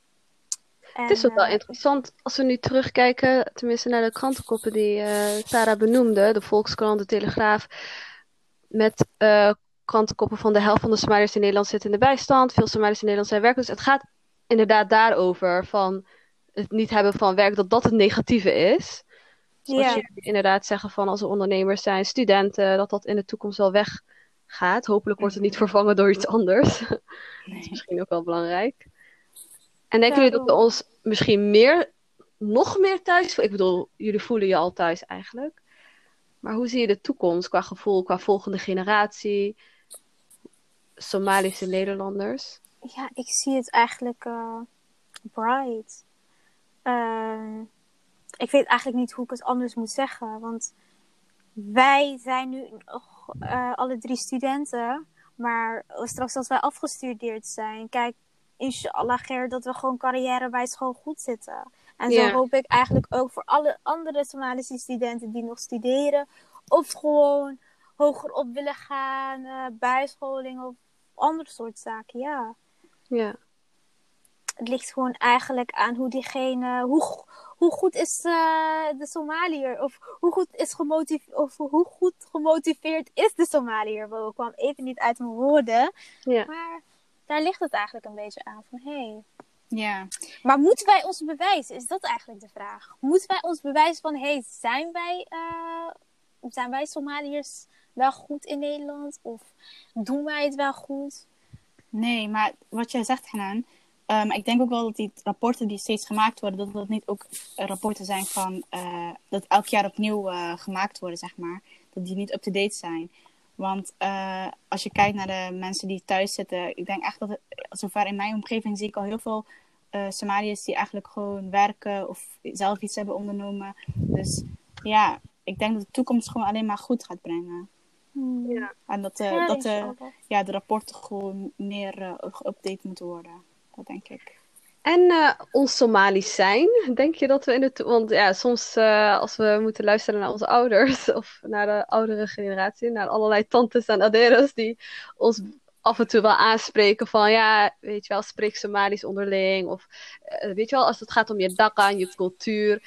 En, 0.94 1.02
Het 1.02 1.10
is 1.10 1.26
ook 1.26 1.34
wel 1.34 1.44
eh, 1.44 1.52
interessant 1.52 2.12
als 2.22 2.36
we 2.36 2.42
nu 2.42 2.56
terugkijken, 2.56 3.50
tenminste 3.54 3.88
naar 3.88 4.02
de 4.02 4.12
krantenkoppen 4.12 4.72
die 4.72 5.02
Sarah 5.44 5.78
benoemde, 5.78 6.32
de 6.32 6.40
Volkskrant, 6.40 6.98
de 6.98 7.06
Telegraaf, 7.06 7.66
met 8.66 9.06
krantenkoppen 9.84 10.36
van 10.36 10.52
de 10.52 10.60
helft 10.60 10.80
van 10.80 10.90
de 10.90 10.96
Somaliërs 10.96 11.34
in 11.34 11.40
Nederland 11.40 11.66
zitten 11.66 11.90
in 11.92 11.98
de 12.00 12.06
bijstand, 12.06 12.52
veel 12.52 12.66
Somaliërs 12.66 12.98
in 13.00 13.04
Nederland 13.06 13.28
zijn 13.28 13.42
werkloos. 13.42 13.68
Het 13.68 13.80
gaat 13.80 14.04
inderdaad 14.46 14.90
daarover 14.90 15.66
van 15.66 16.06
het 16.52 16.70
niet 16.70 16.90
hebben 16.90 17.12
van 17.12 17.34
werk, 17.34 17.54
dat 17.56 17.70
dat 17.70 17.82
het 17.84 17.92
negatieve 17.92 18.54
is. 18.54 19.03
Zoals 19.64 19.82
Ja. 19.82 19.94
je 19.94 20.10
inderdaad 20.14 20.66
zeggen 20.66 20.90
van 20.90 21.08
als 21.08 21.20
er 21.20 21.28
ondernemers 21.28 21.82
zijn, 21.82 22.04
studenten, 22.04 22.76
dat 22.76 22.90
dat 22.90 23.04
in 23.04 23.16
de 23.16 23.24
toekomst 23.24 23.58
wel 23.58 23.72
weggaat. 23.72 24.86
Hopelijk 24.86 25.20
wordt 25.20 25.34
het 25.34 25.42
niet 25.42 25.56
vervangen 25.56 25.96
door 25.96 26.10
iets 26.10 26.26
anders. 26.26 26.78
Dat 27.44 27.56
is 27.60 27.68
misschien 27.68 28.00
ook 28.00 28.08
wel 28.08 28.22
belangrijk. 28.22 28.86
En 29.88 30.00
denken 30.00 30.22
jullie 30.22 30.38
dat 30.38 30.46
we 30.46 30.54
ons 30.54 30.82
misschien 31.02 31.50
meer, 31.50 31.90
nog 32.36 32.78
meer 32.78 33.02
thuis 33.02 33.26
voelen? 33.26 33.44
Ik 33.44 33.50
bedoel, 33.50 33.88
jullie 33.96 34.22
voelen 34.22 34.48
je 34.48 34.56
al 34.56 34.72
thuis 34.72 35.04
eigenlijk. 35.04 35.62
Maar 36.40 36.54
hoe 36.54 36.68
zie 36.68 36.80
je 36.80 36.86
de 36.86 37.00
toekomst 37.00 37.48
qua 37.48 37.60
gevoel, 37.60 38.02
qua 38.02 38.18
volgende 38.18 38.58
generatie? 38.58 39.56
Somalische 40.94 41.66
Nederlanders. 41.66 42.60
Ja, 42.80 43.10
ik 43.14 43.28
zie 43.28 43.54
het 43.54 43.70
eigenlijk 43.70 44.24
eh, 44.24 44.60
bright. 45.32 46.04
Ehm, 46.82 47.62
ik 48.36 48.50
weet 48.50 48.66
eigenlijk 48.66 48.98
niet 48.98 49.12
hoe 49.12 49.24
ik 49.24 49.30
het 49.30 49.42
anders 49.42 49.74
moet 49.74 49.90
zeggen. 49.90 50.40
Want 50.40 50.74
wij 51.52 52.18
zijn 52.22 52.48
nu 52.48 52.68
nog, 52.84 53.28
eh, 53.40 53.72
alle 53.72 53.98
drie 53.98 54.16
studenten. 54.16 55.06
Maar 55.34 55.84
straks 56.02 56.36
als 56.36 56.48
wij 56.48 56.60
afgestudeerd 56.60 57.46
zijn, 57.46 57.88
kijk, 57.88 58.16
inshallah 58.56 59.18
Ger, 59.18 59.48
dat 59.48 59.64
we 59.64 59.74
gewoon 59.74 59.96
carrièrewijs 59.96 60.76
gewoon 60.76 60.94
goed 60.94 61.20
zitten. 61.20 61.72
En 61.96 62.12
zo 62.12 62.30
hoop 62.30 62.52
ik 62.54 62.66
eigenlijk 62.66 63.06
ook 63.08 63.30
voor 63.32 63.42
alle 63.44 63.78
andere 63.82 64.24
Somalische 64.24 64.78
studenten 64.78 65.32
die 65.32 65.42
nog 65.42 65.58
studeren. 65.58 66.28
Of 66.68 66.92
gewoon 66.92 67.58
hoger 67.96 68.30
op 68.32 68.54
willen 68.54 68.74
gaan, 68.74 69.44
eh, 69.44 69.66
bijscholing 69.72 70.62
of 70.62 70.74
andere 71.14 71.50
soort 71.50 71.78
zaken, 71.78 72.20
ja 72.20 72.54
Ja. 73.08 73.36
Het 74.54 74.68
ligt 74.68 74.92
gewoon 74.92 75.12
eigenlijk 75.12 75.70
aan 75.70 75.94
hoe 75.94 76.08
diegene, 76.08 76.82
hoe, 76.82 77.24
hoe 77.56 77.72
goed 77.72 77.94
is 77.94 78.24
eh, 78.24 78.86
de 78.98 79.06
Somaliër, 79.06 79.82
of 79.82 79.98
hoe 80.20 80.32
goed, 80.32 80.46
is 80.52 80.72
gemotiveerd, 80.74 81.36
of 81.36 81.56
hoe 81.56 81.84
goed 81.84 82.14
gemotiveerd 82.30 83.10
is 83.14 83.34
de 83.34 83.46
Somaliër. 83.46 84.08
Wow, 84.08 84.28
ik 84.28 84.34
kwam 84.34 84.52
even 84.56 84.84
niet 84.84 84.98
uit 84.98 85.18
mijn 85.18 85.30
woorden, 85.30 85.92
Ja. 86.20 86.44
maar 86.44 86.80
daar 87.26 87.42
ligt 87.42 87.60
het 87.60 87.72
eigenlijk 87.72 88.06
een 88.06 88.14
beetje 88.14 88.44
aan 88.44 88.62
van, 88.70 88.80
hey. 88.84 89.22
Ja. 89.68 90.06
Maar 90.42 90.58
moeten 90.58 90.86
wij 90.86 91.04
ons 91.04 91.24
bewijzen? 91.24 91.76
Is 91.76 91.86
dat 91.86 92.02
eigenlijk 92.02 92.40
de 92.40 92.48
vraag? 92.48 92.96
Moeten 93.00 93.28
wij 93.28 93.38
ons 93.50 93.60
bewijzen 93.60 94.02
van, 94.02 94.16
hey, 94.16 94.44
zijn 94.48 94.92
wij, 94.92 95.26
eh, 95.28 95.90
zijn 96.50 96.70
wij 96.70 96.86
Somaliërs 96.86 97.66
wel 97.92 98.12
goed 98.12 98.44
in 98.44 98.58
Nederland? 98.58 99.18
Of 99.22 99.42
doen 99.94 100.24
wij 100.24 100.44
het 100.44 100.54
wel 100.54 100.72
goed? 100.72 101.26
Nee, 101.88 102.28
maar 102.28 102.52
wat 102.68 102.90
jij 102.92 103.04
zegt, 103.04 103.26
Hanan, 103.26 103.64
ehm, 104.06 104.30
ik 104.30 104.44
denk 104.44 104.60
ook 104.60 104.68
wel 104.68 104.82
dat 104.82 104.96
die 104.96 105.12
rapporten 105.22 105.68
die 105.68 105.78
steeds 105.78 106.06
gemaakt 106.06 106.40
worden, 106.40 106.58
dat 106.58 106.72
dat 106.72 106.88
niet 106.88 107.06
ook 107.06 107.26
eh, 107.56 107.66
rapporten 107.66 108.04
zijn 108.04 108.24
van 108.24 108.64
eh, 108.68 109.10
dat 109.28 109.44
elk 109.48 109.66
jaar 109.66 109.84
opnieuw 109.84 110.30
eh, 110.30 110.58
gemaakt 110.58 110.98
worden, 110.98 111.18
zeg 111.18 111.36
maar. 111.36 111.62
Dat 111.92 112.06
die 112.06 112.16
niet 112.16 112.32
up-to-date 112.34 112.74
zijn. 112.74 113.10
Want 113.54 113.92
eh, 113.96 114.46
als 114.68 114.82
je 114.82 114.90
kijkt 114.90 115.16
naar 115.16 115.26
de 115.26 115.56
mensen 115.56 115.88
die 115.88 116.02
thuis 116.04 116.34
zitten, 116.34 116.76
ik 116.76 116.86
denk 116.86 117.02
echt 117.02 117.18
dat, 117.18 117.28
het, 117.28 117.40
zover 117.70 118.06
in 118.06 118.16
mijn 118.16 118.34
omgeving 118.34 118.78
zie 118.78 118.88
ik 118.88 118.96
al 118.96 119.02
heel 119.02 119.18
veel 119.18 119.44
eh 119.90 120.10
Somaliërs 120.10 120.64
die 120.64 120.74
eigenlijk 120.74 121.08
gewoon 121.08 121.50
werken 121.50 122.08
of 122.08 122.26
zelf 122.42 122.80
iets 122.80 122.94
hebben 122.94 123.16
ondernomen. 123.16 123.74
Dus 123.94 124.42
ja, 124.82 125.20
ik 125.44 125.58
denk 125.58 125.72
dat 125.72 125.82
de 125.82 125.90
toekomst 125.90 126.30
gewoon 126.30 126.46
alleen 126.46 126.66
maar 126.66 126.78
goed 126.78 127.04
gaat 127.04 127.20
brengen. 127.20 127.68
Hmm. 128.12 128.50
Ja. 128.50 128.72
En 128.86 129.02
dat, 129.02 129.20
eh, 129.20 129.30
Ja, 129.30 129.46
dat 129.46 129.62
ja, 130.26 130.42
de 130.42 130.52
rapporten 130.52 130.96
gewoon 130.96 131.52
meer 131.56 132.02
eh, 132.02 132.14
geüpdate 132.18 132.82
moeten 132.82 133.06
worden. 133.06 133.42
Dat 133.76 133.86
denk 133.86 134.08
ik. 134.08 134.42
En 134.84 135.10
eh, 135.10 135.30
ons 135.50 135.76
Somalisch 135.76 136.34
zijn, 136.34 136.68
denk 136.94 137.14
je 137.14 137.26
dat 137.26 137.44
we 137.44 137.54
in 137.54 137.60
de 137.60 137.84
Want 137.84 138.10
ja, 138.10 138.32
soms 138.32 138.76
eh, 138.76 139.18
als 139.18 139.36
we 139.36 139.58
moeten 139.62 139.84
luisteren 139.84 140.20
naar 140.20 140.30
onze 140.30 140.46
ouders 140.46 141.08
of 141.12 141.40
naar 141.42 141.66
de 141.66 141.86
oudere 141.86 142.26
generatie, 142.26 142.90
naar 142.90 143.08
allerlei 143.08 143.46
tantes 143.46 143.86
en 143.86 144.02
aderes 144.02 144.54
die 144.54 144.78
ons 145.16 145.40
af 145.80 145.98
en 145.98 146.06
toe 146.06 146.20
wel 146.20 146.36
aanspreken 146.36 147.06
van 147.06 147.30
ja, 147.30 147.76
weet 147.80 148.06
je 148.06 148.12
wel, 148.12 148.22
spreek 148.22 148.56
Somalisch 148.56 149.04
onderling. 149.04 149.68
Of 149.68 149.86
eh, 150.24 150.54
weet 150.54 150.70
je 150.70 150.76
wel, 150.76 150.86
als 150.86 151.00
het 151.00 151.12
gaat 151.12 151.30
om 151.30 151.40
je 151.40 151.54
dakka 151.54 151.90
en 151.90 151.98
je 151.98 152.14
cultuur. 152.14 152.82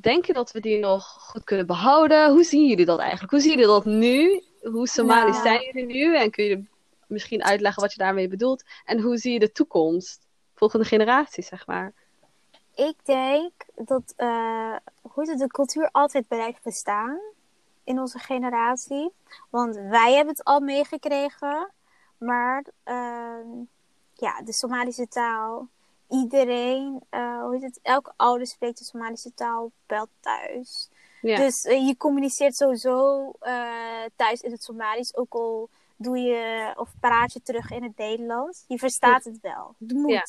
Denk 0.00 0.24
je 0.24 0.32
dat 0.32 0.52
we 0.52 0.60
die 0.60 0.78
nog 0.78 1.04
goed 1.04 1.44
kunnen 1.44 1.66
behouden? 1.66 2.30
Hoe 2.30 2.44
zien 2.44 2.68
jullie 2.68 2.84
dat 2.84 2.98
eigenlijk? 2.98 3.30
Hoe 3.30 3.40
zien 3.40 3.50
jullie 3.50 3.66
dat 3.66 3.84
nu? 3.84 4.42
Hoe 4.62 4.88
Somalisch 4.88 5.42
zijn 5.42 5.60
jullie 5.64 5.86
nu? 5.86 6.16
En 6.16 6.30
kun 6.30 6.44
je 6.44 6.64
misschien 7.08 7.44
uitleggen 7.44 7.82
wat 7.82 7.92
je 7.92 7.98
daarmee 7.98 8.28
bedoelt? 8.28 8.64
En 8.84 9.00
hoe 9.00 9.16
zie 9.16 9.32
je 9.32 9.38
de 9.38 9.52
toekomst? 9.52 10.26
Volgende 10.54 10.84
generatie, 10.84 11.42
zeg 11.42 11.66
maar. 11.66 11.92
Ik 12.74 12.96
denk 13.04 13.52
dat 13.74 14.14
uh, 14.16 14.76
hoe 15.02 15.30
het, 15.30 15.38
de 15.38 15.46
cultuur 15.46 15.88
altijd 15.92 16.28
blijft 16.28 16.62
bestaan 16.62 17.20
in 17.84 18.00
onze 18.00 18.18
generatie. 18.18 19.12
Want 19.50 19.74
wij 19.74 20.14
hebben 20.14 20.34
het 20.34 20.44
al 20.44 20.60
meegekregen. 20.60 21.72
Maar 22.18 22.64
uh, 22.84 23.64
ja, 24.14 24.42
de 24.42 24.52
Somalische 24.52 25.08
taal. 25.08 25.68
Iedereen, 26.08 27.02
uh, 27.10 27.40
hoe 27.42 27.52
heet 27.52 27.62
het? 27.62 27.78
Elke 27.82 28.12
ouder 28.16 28.46
spreekt 28.46 28.78
de 28.78 28.84
Somalische 28.84 29.34
taal 29.34 29.70
belt 29.86 30.08
thuis. 30.20 30.88
Ja. 31.20 31.36
Dus 31.36 31.64
uh, 31.64 31.86
je 31.86 31.96
communiceert 31.96 32.56
sowieso 32.56 33.32
thuis 34.16 34.40
in 34.40 34.50
het 34.52 34.62
Somalisch. 34.62 35.16
Ook 35.16 35.34
al 35.34 35.68
doe 35.96 36.18
je 36.18 36.72
of 36.76 36.90
praat 37.00 37.32
je 37.32 37.42
terug 37.42 37.70
in 37.70 37.82
het 37.82 37.96
Nederlands. 37.96 38.64
Je 38.68 38.78
verstaat 38.78 39.24
het 39.24 39.40
wel. 39.40 39.74
Het 39.78 39.92
moet. 39.92 40.10
Ja. 40.10 40.24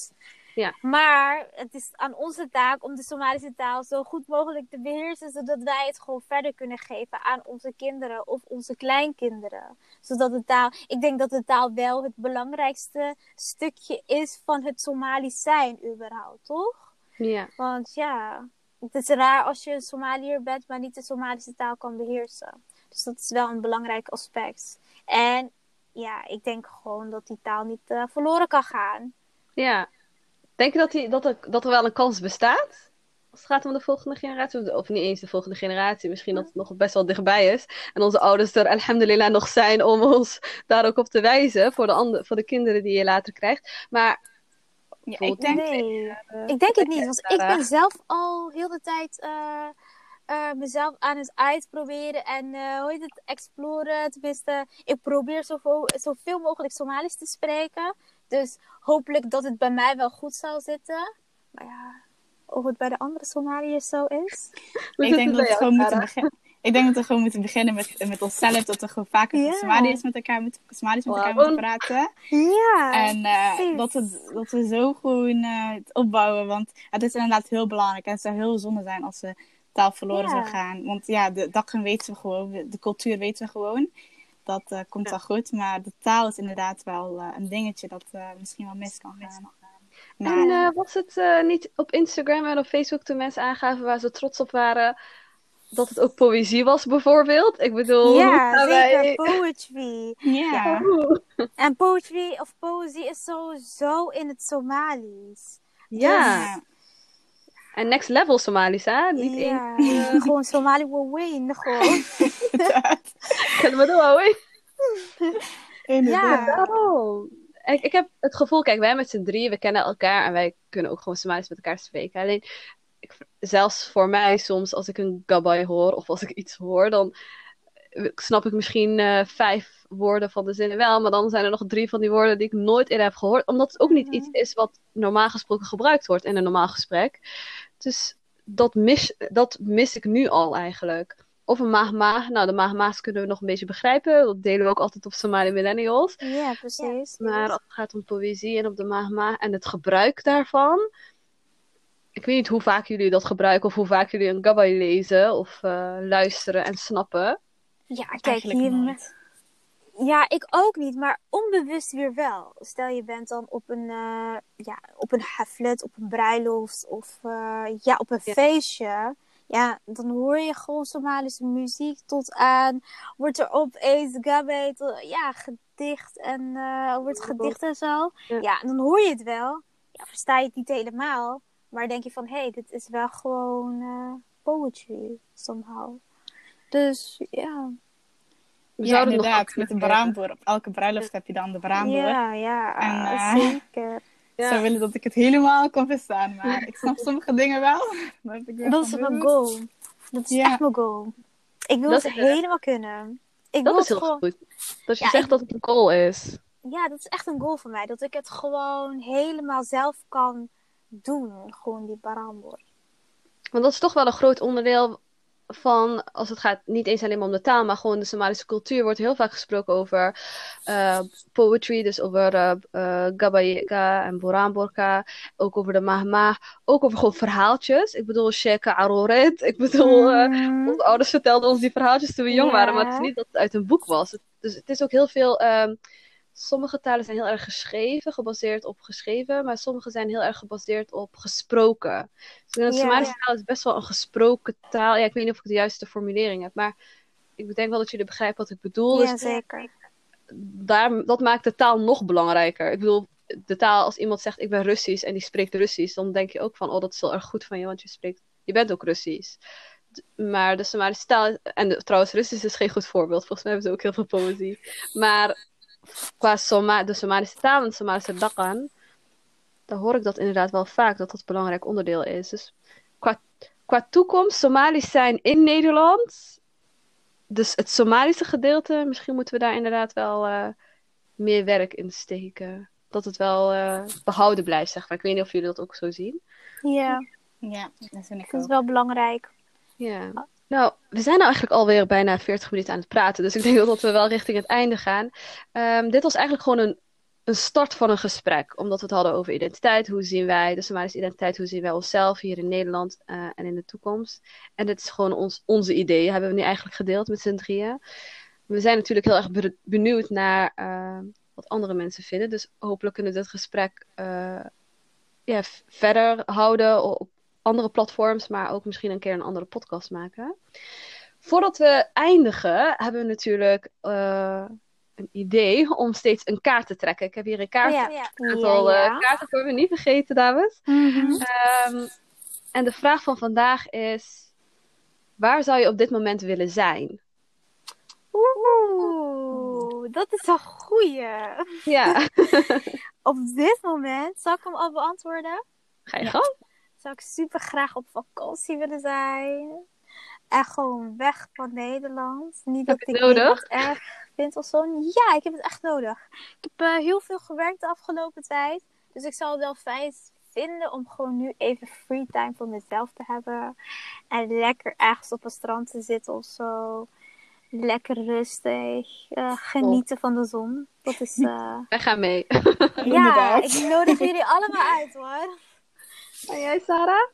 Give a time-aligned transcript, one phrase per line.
[0.55, 0.75] Ja.
[0.81, 5.31] Maar het is aan onze taak om de Somalische taal zo goed mogelijk te beheersen,
[5.31, 9.77] zodat wij het gewoon verder kunnen geven aan onze kinderen of onze kleinkinderen.
[10.01, 14.81] Zodat de taal, ik denk dat de taal wel het belangrijkste stukje is van het
[14.81, 16.93] Somalisch zijn, überhaupt, toch?
[17.17, 17.47] Ja.
[17.55, 18.47] Want ja,
[18.79, 22.63] het is raar als je een Somaliër bent, maar niet de Somalische taal kan beheersen.
[22.89, 24.79] Dus dat is wel een belangrijk aspect.
[25.05, 25.51] En
[25.91, 29.13] ja, ik denk gewoon dat die taal niet uh, verloren kan gaan.
[29.53, 29.89] Ja,
[30.55, 32.91] Denk je dat, die, dat, er, dat er wel een kans bestaat?
[33.31, 34.75] Als het gaat om de volgende generatie?
[34.75, 36.09] Of niet eens de volgende generatie.
[36.09, 37.65] Misschien dat het nog best wel dichtbij is.
[37.93, 41.73] En onze ouders er alhamdulillah nog zijn om ons daar ook op te wijzen.
[41.73, 43.87] Voor de, andere, voor de kinderen die je later krijgt.
[43.89, 44.33] Maar
[45.03, 46.17] ja, ik denk, nee.
[46.45, 47.03] ik denk het niet.
[47.03, 49.67] Want ik ben zelf al heel de tijd uh,
[50.27, 52.25] uh, mezelf aan het uitproberen.
[52.25, 53.21] En uh, hoe heet het?
[53.25, 54.11] Exploren.
[54.11, 57.95] Tenminste, ik probeer zoveel, zoveel mogelijk Somalisch te spreken.
[58.27, 61.13] Dus hopelijk dat het bij mij wel goed zal zitten.
[61.51, 62.01] Maar ja,
[62.45, 64.49] of het bij de andere Somaliërs zo is.
[64.95, 66.31] ik denk dat we gewoon moeten beginnen.
[66.61, 68.63] Ik denk dat we gewoon moeten beginnen met, met onszelf.
[68.63, 69.53] Dat we gewoon vaker yeah.
[69.53, 72.11] Somaliërs met elkaar moeten, Somaliërs met elkaar moeten praten.
[72.29, 73.07] Ja.
[73.07, 76.47] En uh, dat, we, dat we zo gewoon uh, het opbouwen.
[76.47, 78.05] Want het is inderdaad heel belangrijk.
[78.05, 79.35] En het zou heel zonde zijn als ze
[79.75, 80.83] taal verloren zou gaan.
[80.83, 82.51] Want ja, de dagen weten we gewoon.
[82.51, 83.89] De cultuur weten we gewoon
[84.43, 85.51] dat uh, komt wel goed.
[85.51, 89.15] Maar de taal is inderdaad wel uh, een dingetje dat uh, misschien wel mis kan
[89.19, 89.51] gaan.
[90.17, 90.49] Maar...
[90.49, 94.39] En was het niet op Instagram en op Facebook toen mensen aangaven waar ze trots
[94.39, 94.97] op waren
[95.69, 97.61] dat het ook poëzie was bijvoorbeeld?
[97.61, 98.17] Ik bedoel...
[98.17, 99.01] Ja, zeker.
[99.01, 99.15] Wij...
[99.15, 100.15] Poetry.
[100.41, 100.81] Ja.
[101.55, 105.59] En poetry of poëzie is sowieso in het Somalisch.
[105.89, 106.55] Ja.
[106.55, 106.63] Dus...
[107.75, 109.11] En next level Somalisch, hè?
[109.11, 110.21] Niet ja, in...
[110.21, 112.03] gewoon Somali Wawin, gewoon.
[113.61, 113.99] Kunnen we doen,
[116.05, 116.45] Ja.
[116.45, 117.29] Daarom.
[117.65, 120.55] Ik, ik heb het gevoel, kijk, wij met z'n drie, we kennen elkaar en wij
[120.69, 122.21] kunnen ook gewoon Somalisch met elkaar spreken.
[122.21, 122.43] Alleen,
[122.99, 126.89] ik, zelfs voor mij soms, als ik een gabay hoor of als ik iets hoor,
[126.89, 127.15] dan
[128.15, 131.63] snap ik misschien uh, vijf woorden van de zinnen wel, maar dan zijn er nog
[131.67, 134.27] drie van die woorden die ik nooit eerder heb gehoord, omdat het ook niet iets
[134.31, 137.19] is wat normaal gesproken gebruikt wordt in een normaal gesprek.
[137.85, 141.15] Dus dat mis, dat mis ik nu al eigenlijk.
[141.43, 144.25] Of een maag Nou, de maag kunnen we nog een beetje begrijpen.
[144.25, 146.13] Dat delen we ook altijd op Somali Millennials.
[146.17, 147.17] Ja, precies.
[147.17, 150.89] Maar als het gaat om poëzie en op de maag en het gebruik daarvan.
[152.11, 155.33] Ik weet niet hoe vaak jullie dat gebruiken of hoe vaak jullie een gabay lezen
[155.33, 157.39] of uh, luisteren en snappen.
[157.85, 158.97] Ja, kijk, hier,
[159.97, 162.53] ja, ik ook niet, maar onbewust weer wel.
[162.59, 167.19] Stel je bent dan op een, uh, ja, op een haflet, op een bruiloft of
[167.23, 169.15] uh, ja, op een feestje.
[169.47, 172.81] Ja, dan hoor je gewoon Somalische muziek tot aan.
[173.17, 174.73] Wordt er opeens gabe,
[175.07, 178.11] ja, gedicht en uh, wordt gedicht en zo.
[178.27, 178.39] Ja.
[178.41, 179.61] ja, dan hoor je het wel.
[179.91, 181.41] Ja, versta je het niet helemaal.
[181.69, 183.83] Maar denk je van, hé, hey, dit is wel gewoon
[184.43, 185.95] poetry, somehow.
[186.69, 187.71] Dus ja.
[188.75, 189.55] We ja, inderdaad.
[189.55, 190.31] Met een braamboer.
[190.31, 191.95] Op elke bruiloft heb je dan de braamboer.
[191.95, 192.79] Ja, ja.
[192.79, 194.01] En, uh, zeker.
[194.35, 196.35] Ik zou willen dat ik het helemaal kon verstaan.
[196.35, 197.95] Maar ik snap sommige dingen wel.
[198.71, 199.59] dat is mijn goal.
[200.11, 201.13] Dat is echt mijn goal.
[201.65, 203.19] Ik wil dat het helemaal kunnen.
[203.49, 204.19] Ik dat is heel gewoon...
[204.19, 204.35] goed.
[204.85, 206.37] Dat je zegt dat het een goal is.
[206.61, 207.85] Ja, dat is echt een goal voor mij.
[207.85, 210.47] Dat ik het gewoon helemaal zelf kan
[210.87, 211.31] doen.
[211.49, 212.59] Gewoon die braamboer.
[213.51, 214.99] Want dat is toch wel een groot onderdeel
[215.47, 218.45] van, als het gaat niet eens alleen maar om de taal, maar gewoon de Somalische
[218.45, 220.19] cultuur, wordt heel vaak gesproken over
[220.69, 220.99] uh,
[221.31, 225.05] poetry, dus over uh, uh, Gabayega en Boramborka,
[225.35, 227.93] ook over de Mahma, ook over gewoon verhaaltjes.
[227.93, 230.67] Ik bedoel, Sheikh Aroret, ik bedoel, mm.
[230.67, 233.25] onze ouders vertelden ons die verhaaltjes toen we jong waren, maar het is niet dat
[233.27, 234.17] het uit een boek was.
[234.39, 235.77] dus het is ook heel veel um,
[236.37, 240.91] sommige talen zijn heel erg geschreven, gebaseerd op geschreven, maar sommige zijn heel erg gebaseerd
[240.91, 242.09] op gesproken.
[242.49, 244.95] Dus de Somalische taal is best wel een gesproken taal.
[244.95, 246.75] Ja, ik weet niet of ik de juiste formulering heb, maar
[247.35, 249.01] ik denk wel dat jullie begrijpen wat ik bedoel.
[249.01, 249.69] Ja, dus zeker.
[250.43, 252.71] Daar, dat maakt de taal nog belangrijker.
[252.71, 253.07] Ik bedoel,
[253.45, 256.39] de taal, als iemand zegt ik ben Russisch en die spreekt Russisch, dan denk je
[256.39, 258.71] ook van, oh, dat is wel erg goed van je, want je spreekt, je bent
[258.71, 259.37] ook Russisch.
[260.15, 263.25] Maar de Somalische taal, en trouwens, Russisch is geen goed voorbeeld.
[263.25, 264.59] Volgens mij hebben ze ook heel veel poëzie.
[264.93, 265.47] Maar
[266.17, 268.69] qua Soma de Somalische taal en de Somalische dakan,
[269.65, 272.29] dan hoor ik dat inderdaad wel vaak, dat dat een belangrijk onderdeel is.
[272.29, 272.53] Dus
[272.99, 273.19] qua,
[273.65, 276.39] qua toekomst, Somalisch zijn in Nederland,
[277.27, 280.47] dus het Somalische gedeelte, misschien moeten we daar inderdaad wel uh,
[281.15, 282.69] meer werk in steken.
[282.89, 284.97] Dat het wel uh, behouden blijft, zeg maar.
[284.97, 286.21] Ik weet niet of jullie dat ook zo zien.
[286.61, 287.05] Ja,
[287.39, 289.29] Ja, dat vind ik dat is wel belangrijk.
[289.75, 290.27] Ja.
[290.47, 293.23] Nou, we zijn nou eigenlijk alweer bijna 40 minuten aan het praten.
[293.23, 295.09] Dus ik denk dat we wel richting het einde gaan.
[295.51, 296.79] Ehm, dit was eigenlijk gewoon een,
[297.23, 298.59] een start van een gesprek.
[298.59, 299.87] Omdat we het hadden over identiteit.
[299.87, 301.37] Hoe zien wij de Somalische identiteit?
[301.37, 304.21] Hoe zien wij onszelf hier in Nederland eh, en in de toekomst?
[304.55, 306.11] En dit is gewoon ons, onze idee.
[306.11, 307.39] Hebben we nu eigenlijk gedeeld met z'n.
[308.45, 310.99] We zijn natuurlijk heel erg be- benieuwd naar eh,
[311.33, 312.29] wat andere mensen vinden.
[312.29, 314.45] Dus hopelijk kunnen we dit gesprek eh,
[315.23, 317.09] ja, verder houden op
[317.45, 320.35] andere platforms, maar ook misschien een keer een andere podcast maken.
[321.19, 324.45] Voordat we eindigen, hebben we natuurlijk eh,
[324.95, 327.05] een idee om steeds een kaart te trekken.
[327.05, 327.89] Ik heb hier een kaart, Ja.
[328.15, 328.97] een aantal Ja, eh, ja.
[328.97, 330.61] kaarten voor me, niet vergeten, dames.
[330.63, 331.11] Mhm.
[331.21, 331.87] Ehm,
[332.51, 334.33] en de vraag van vandaag is:
[335.15, 337.01] waar zou je op dit moment willen zijn?
[338.11, 341.07] Oeh, dat is een goeie.
[341.63, 342.07] Ja,
[343.03, 345.45] Op dit moment, zal ik hem al beantwoorden?
[345.83, 346.09] ga je Ja.
[346.09, 346.35] gang?
[346.85, 349.49] Zou ik super graag op vakantie willen zijn.
[350.27, 352.41] En gewoon weg van Nederland.
[352.43, 353.17] Niet Heb dat je ik het nodig?
[353.49, 353.83] Nederland erg
[354.15, 354.65] vind of zo.
[354.81, 356.07] Ja, ik heb het echt nodig.
[356.11, 358.63] Ik heb eh, heel veel gewerkt de afgelopen tijd.
[358.93, 359.93] Dus ik zou het wel fijn
[360.31, 363.57] vinden om gewoon nu even free time voor mezelf te hebben.
[364.07, 366.87] En lekker ergens op een strand te zitten of zo.
[367.49, 369.09] Lekker rustig.
[369.09, 370.67] eh, genieten van de zon.
[370.81, 371.17] Dat is...
[371.23, 372.25] eh, Wij gaan mee.
[372.75, 375.53] ja, ik nodig jullie allemaal uit hoor.
[376.29, 377.09] En jij, Sarah?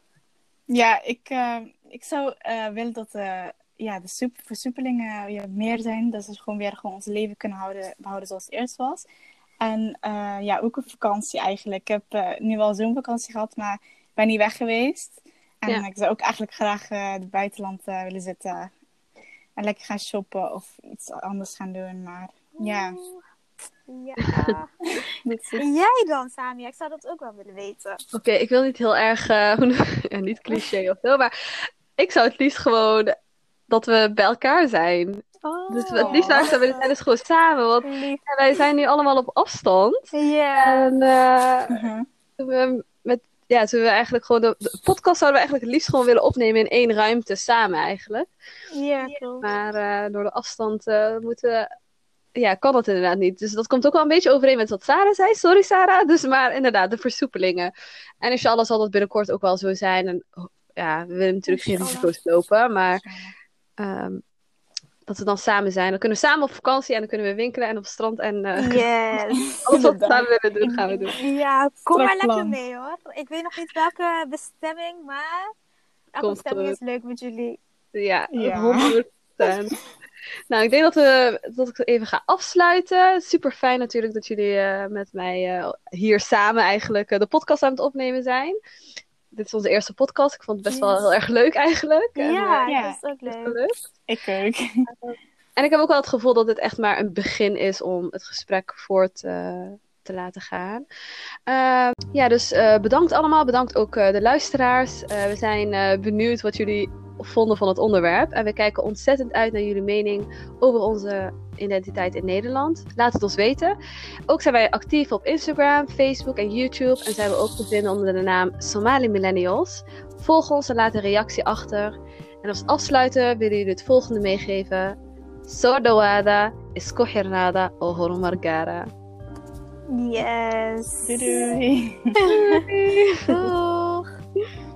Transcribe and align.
Ja, 0.66 1.02
ik, 1.04 1.30
eh, 1.30 1.58
ik 1.88 2.04
zou 2.04 2.34
eh, 2.38 2.68
willen 2.68 2.94
dat 2.94 3.14
eh, 3.14 3.48
ja, 3.76 4.00
de 4.00 4.08
soep- 4.08 4.40
versoepelingen 4.44 5.32
ja, 5.32 5.46
meer 5.50 5.80
zijn. 5.80 6.10
Dat 6.10 6.26
we 6.26 6.38
gewoon 6.40 6.60
weer 6.60 6.76
gewoon 6.78 6.96
ons 6.96 7.06
leven 7.06 7.38
kunnen 7.38 7.58
houden, 7.58 7.94
behouden 7.98 8.28
zoals 8.28 8.46
het 8.46 8.54
eerst 8.54 8.76
was. 8.76 9.06
En 9.58 9.98
ja, 10.42 10.60
ook 10.60 10.78
een 10.78 10.90
vakantie 10.90 11.40
eigenlijk. 11.40 11.90
Ik 11.90 12.02
heb 12.10 12.40
nu 12.40 12.58
wel 12.58 12.74
zo'n 12.74 12.94
vakantie 12.94 13.32
gehad, 13.32 13.56
maar 13.56 13.80
ik 13.84 14.12
ben 14.14 14.28
niet 14.28 14.38
weg 14.38 14.58
geweest. 14.58 15.22
En 15.60 15.70
Ja. 15.70 15.86
ik 15.86 15.98
zou 15.98 16.10
ook 16.12 16.20
eigenlijk 16.20 16.54
graag 16.54 16.90
het 16.90 17.30
buitenland 17.30 17.84
willen 17.84 18.22
zitten. 18.22 18.72
En 19.54 19.64
lekker 19.64 19.86
gaan 19.86 20.00
shoppen 20.00 20.54
of 20.54 20.78
iets 20.82 21.12
anders 21.12 21.56
gaan 21.56 21.72
doen. 21.72 22.04
Maar 22.04 22.30
ja, 22.60 22.94
Ja. 24.06 24.16
En 25.50 25.74
jij 25.74 26.04
dan, 26.08 26.30
Samia? 26.30 26.68
Ik 26.68 26.76
zou 26.76 26.90
dat 26.90 27.08
ook 27.08 27.20
wel 27.20 27.34
willen 27.36 27.54
weten. 27.54 27.96
Oké, 28.12 28.32
ik 28.32 28.50
wil 28.50 28.64
niet 28.64 28.78
heel 28.78 28.96
erg, 28.96 29.28
eh, 29.30 29.58
ja, 30.10 30.20
niet 30.20 30.42
cliché 30.42 30.90
of 30.90 30.98
zo, 31.02 31.18
maar 31.18 31.64
ik 31.96 32.12
zou 32.12 32.28
het 32.30 32.40
liefst 32.40 32.58
gewoon 32.58 33.16
dat 33.66 33.86
we 33.86 34.12
bij 34.14 34.26
elkaar 34.26 34.68
zijn. 34.68 35.24
Oh. 35.42 35.72
Dus 35.72 35.90
het 35.90 36.12
liefst 36.12 36.30
zou 36.30 36.44
ik 36.44 36.50
dat 36.50 36.60
willen 36.60 36.76
zijn, 36.76 36.90
dus 36.90 37.00
gewoon 37.00 37.18
samen, 37.18 37.68
want 37.68 37.84
ja, 37.96 38.36
wij 38.36 38.54
zijn 38.54 38.76
nu 38.76 38.86
allemaal 38.86 39.18
op 39.18 39.30
afstand. 39.38 40.08
Ja. 40.12 40.66
En 40.86 41.02
eh, 41.02 41.70
Mhm. 41.70 42.04
we 42.36 42.84
met, 43.02 43.20
ja, 43.48 43.66
zullen 43.66 43.86
we 43.86 43.92
eigenlijk 43.92 44.26
gewoon 44.26 44.42
de, 44.42 44.56
de 44.58 44.80
podcast 44.84 45.20
zouden 45.20 45.42
we 45.42 45.48
eigenlijk 45.48 45.64
het 45.64 45.74
liefst 45.74 45.90
gewoon 45.90 46.06
willen 46.06 46.24
opnemen 46.24 46.60
in 46.62 46.68
één 46.68 46.94
ruimte 46.94 47.36
samen 47.36 47.80
eigenlijk. 47.80 48.28
Ja, 48.74 49.06
klopt. 49.06 49.42
Maar 49.42 49.74
eh, 49.76 50.12
door 50.14 50.24
de 50.24 50.32
afstand 50.32 50.86
moeten 51.22 51.50
we, 51.52 51.78
ja, 52.32 52.56
kan 52.56 52.74
dat 52.74 52.88
inderdaad 52.88 53.18
niet. 53.18 53.40
Dus 53.40 53.52
dat 53.52 53.68
komt 53.68 53.86
ook 53.86 53.94
wel 53.94 54.02
een 54.02 54.08
beetje 54.08 54.32
overeen 54.32 54.58
met 54.58 54.70
wat 54.70 54.84
Sarah 54.84 55.14
zei. 55.14 55.34
Sorry 55.34 55.62
Sarah. 55.62 56.08
Dus 56.08 56.26
maar 56.26 56.56
inderdaad, 56.56 56.92
de 56.92 56.98
versoepelingen. 56.98 57.74
En 58.20 58.32
inshallah 58.32 58.66
zal 58.66 58.78
dat 58.80 58.92
binnenkort 58.92 59.32
ook 59.32 59.42
wel 59.42 59.58
zo 59.58 59.74
zijn. 59.74 60.08
En 60.08 60.24
oh, 60.34 60.46
ja, 60.74 61.06
we 61.08 61.14
willen 61.14 61.34
natuurlijk 61.34 61.66
geen 61.66 61.78
risico's 61.78 62.20
lopen, 62.24 62.74
maar 62.74 63.04
ehm, 63.74 64.18
dat 65.04 65.18
we 65.18 65.24
dan 65.26 65.38
samen 65.38 65.72
zijn. 65.72 65.90
Dan 65.90 66.00
kunnen 66.00 66.18
we 66.18 66.26
samen 66.28 66.44
op 66.44 66.52
vakantie 66.54 66.94
en 66.94 67.00
dan 67.00 67.10
kunnen 67.10 67.28
we 67.28 67.36
winkelen 67.36 67.68
en 67.68 67.78
op 67.78 67.84
het 67.84 67.92
strand 67.92 68.20
en 68.20 68.46
eh, 68.46 68.72
Yes. 68.72 69.64
alles 69.66 69.82
wat 69.82 69.96
we 69.98 70.06
samen 70.06 70.40
willen 70.40 70.60
doen, 70.60 70.72
gaan 70.78 70.90
we 70.90 70.98
doen. 70.98 71.34
Ja, 71.36 71.70
kom 71.84 71.98
maar 71.98 72.06
lekker 72.16 72.28
plan. 72.28 72.50
mee 72.50 72.76
hoor. 72.76 72.98
Ik 73.14 73.30
weet 73.30 73.44
nog 73.44 73.58
niet 73.58 73.72
welke 73.72 74.26
bestemming, 74.30 75.06
maar 75.06 75.54
elke 76.12 76.26
Komt 76.26 76.34
bestemming 76.42 76.68
goed. 76.70 76.82
is 76.82 76.88
leuk 76.88 77.04
met 77.04 77.20
jullie. 77.20 77.60
Ja, 77.92 78.28
Ja. 78.32 79.02
100%. 79.02 79.04
Nou, 80.48 80.64
ik 80.64 80.70
denk 80.70 80.84
dat, 80.84 80.94
we, 80.94 81.40
dat 81.56 81.68
ik 81.68 81.78
het 81.78 81.88
even 81.88 82.08
ga 82.08 82.22
afsluiten. 82.26 83.22
Super 83.22 83.52
fijn 83.52 83.80
natuurlijk 83.80 84.14
dat 84.14 84.28
jullie 84.28 84.58
eh, 84.58 84.86
met 84.86 85.10
mij 85.14 85.58
eh, 85.58 85.70
hier 85.90 86.20
samen 86.20 86.64
eigenlijk 86.64 87.12
eh, 87.12 87.20
de 87.20 87.26
podcast 87.26 87.64
aan 87.64 87.72
het 87.72 87.80
opnemen 87.80 88.24
zijn. 88.24 88.56
Dit 89.30 89.46
is 89.46 89.54
onze 89.54 89.70
eerste 89.70 89.94
podcast. 89.94 90.36
Ik 90.36 90.44
vond 90.44 90.58
het 90.58 90.68
best 90.68 90.80
wel 90.80 90.98
heel 90.98 91.14
erg 91.14 91.28
leuk 91.28 91.54
eigenlijk. 91.54 92.10
En, 92.14 92.34
ja, 92.34 92.68
ja. 92.68 92.82
dat 92.82 92.96
is 93.02 93.10
ook 93.10 93.22
leuk. 93.22 93.54
leuk. 93.54 93.90
Ik 94.06 94.24
ook. 94.28 94.70
En 95.54 95.64
ik 95.64 95.72
heb 95.72 95.80
ook 95.80 95.88
wel 95.88 95.98
het 95.98 96.08
gevoel 96.08 96.34
dat 96.34 96.48
dit 96.48 96.60
echt 96.60 96.78
maar 96.78 97.00
een 97.00 97.14
begin 97.14 97.56
is 97.58 97.82
om 97.82 98.08
het 98.10 98.24
gesprek 98.24 98.74
voort 98.76 99.16
te 100.02 100.14
laten 100.14 100.42
gaan. 100.42 100.86
Eh, 101.44 101.90
ja, 102.12 102.28
dus 102.28 102.54
bedankt 102.82 103.12
allemaal. 103.12 103.46
Bedankt 103.46 103.76
ook 103.76 103.94
de 103.94 104.22
luisteraars. 104.22 105.02
We 105.02 105.36
zijn 105.36 106.02
benieuwd 106.02 106.42
wat 106.42 106.58
jullie 106.58 106.90
vonden 107.26 107.58
van 107.58 107.68
het 107.68 107.78
onderwerp. 107.78 108.32
En 108.32 108.44
we 108.44 108.54
kijken 108.54 108.84
ontzettend 108.84 109.34
uit 109.34 109.54
naar 109.54 109.62
jullie 109.62 109.82
mening 109.82 110.50
over 110.60 110.80
onze 110.80 111.32
identiteit 111.56 112.16
in 112.16 112.26
Nederland. 112.26 112.84
Laat 112.96 113.14
het 113.14 113.24
ons 113.24 113.36
weten. 113.36 113.78
Ook 114.26 114.42
zijn 114.42 114.54
wij 114.54 114.70
actief 114.70 115.12
op 115.12 115.26
Instagram, 115.26 115.90
Facebook 115.90 116.38
en 116.38 116.50
YouTube. 116.50 117.04
En 117.06 117.14
zijn 117.14 117.30
we 117.30 117.36
ook 117.36 117.50
te 117.50 117.68
vinden 117.68 117.92
onder 117.92 118.14
de 118.14 118.22
naam 118.22 118.52
Somali 118.58 119.10
Millennials. 119.10 119.84
Volg 120.16 120.52
ons 120.52 120.70
en 120.70 120.76
laat 120.76 120.96
een 120.96 121.02
reactie 121.02 121.46
achter. 121.46 122.00
En 122.42 122.50
als 122.50 122.66
afsluiter 122.66 123.38
willen 123.38 123.58
jullie 123.58 123.72
het 123.72 123.84
volgende 123.84 124.20
meegeven. 124.20 124.98
Xirnaada 126.94 127.72
oo 127.80 127.94
horumar 127.94 128.38
gaara. 128.40 128.86
Yes. 130.10 131.06
Doei 131.06 131.18
doei. 131.18 131.96
Doei. 134.34 134.71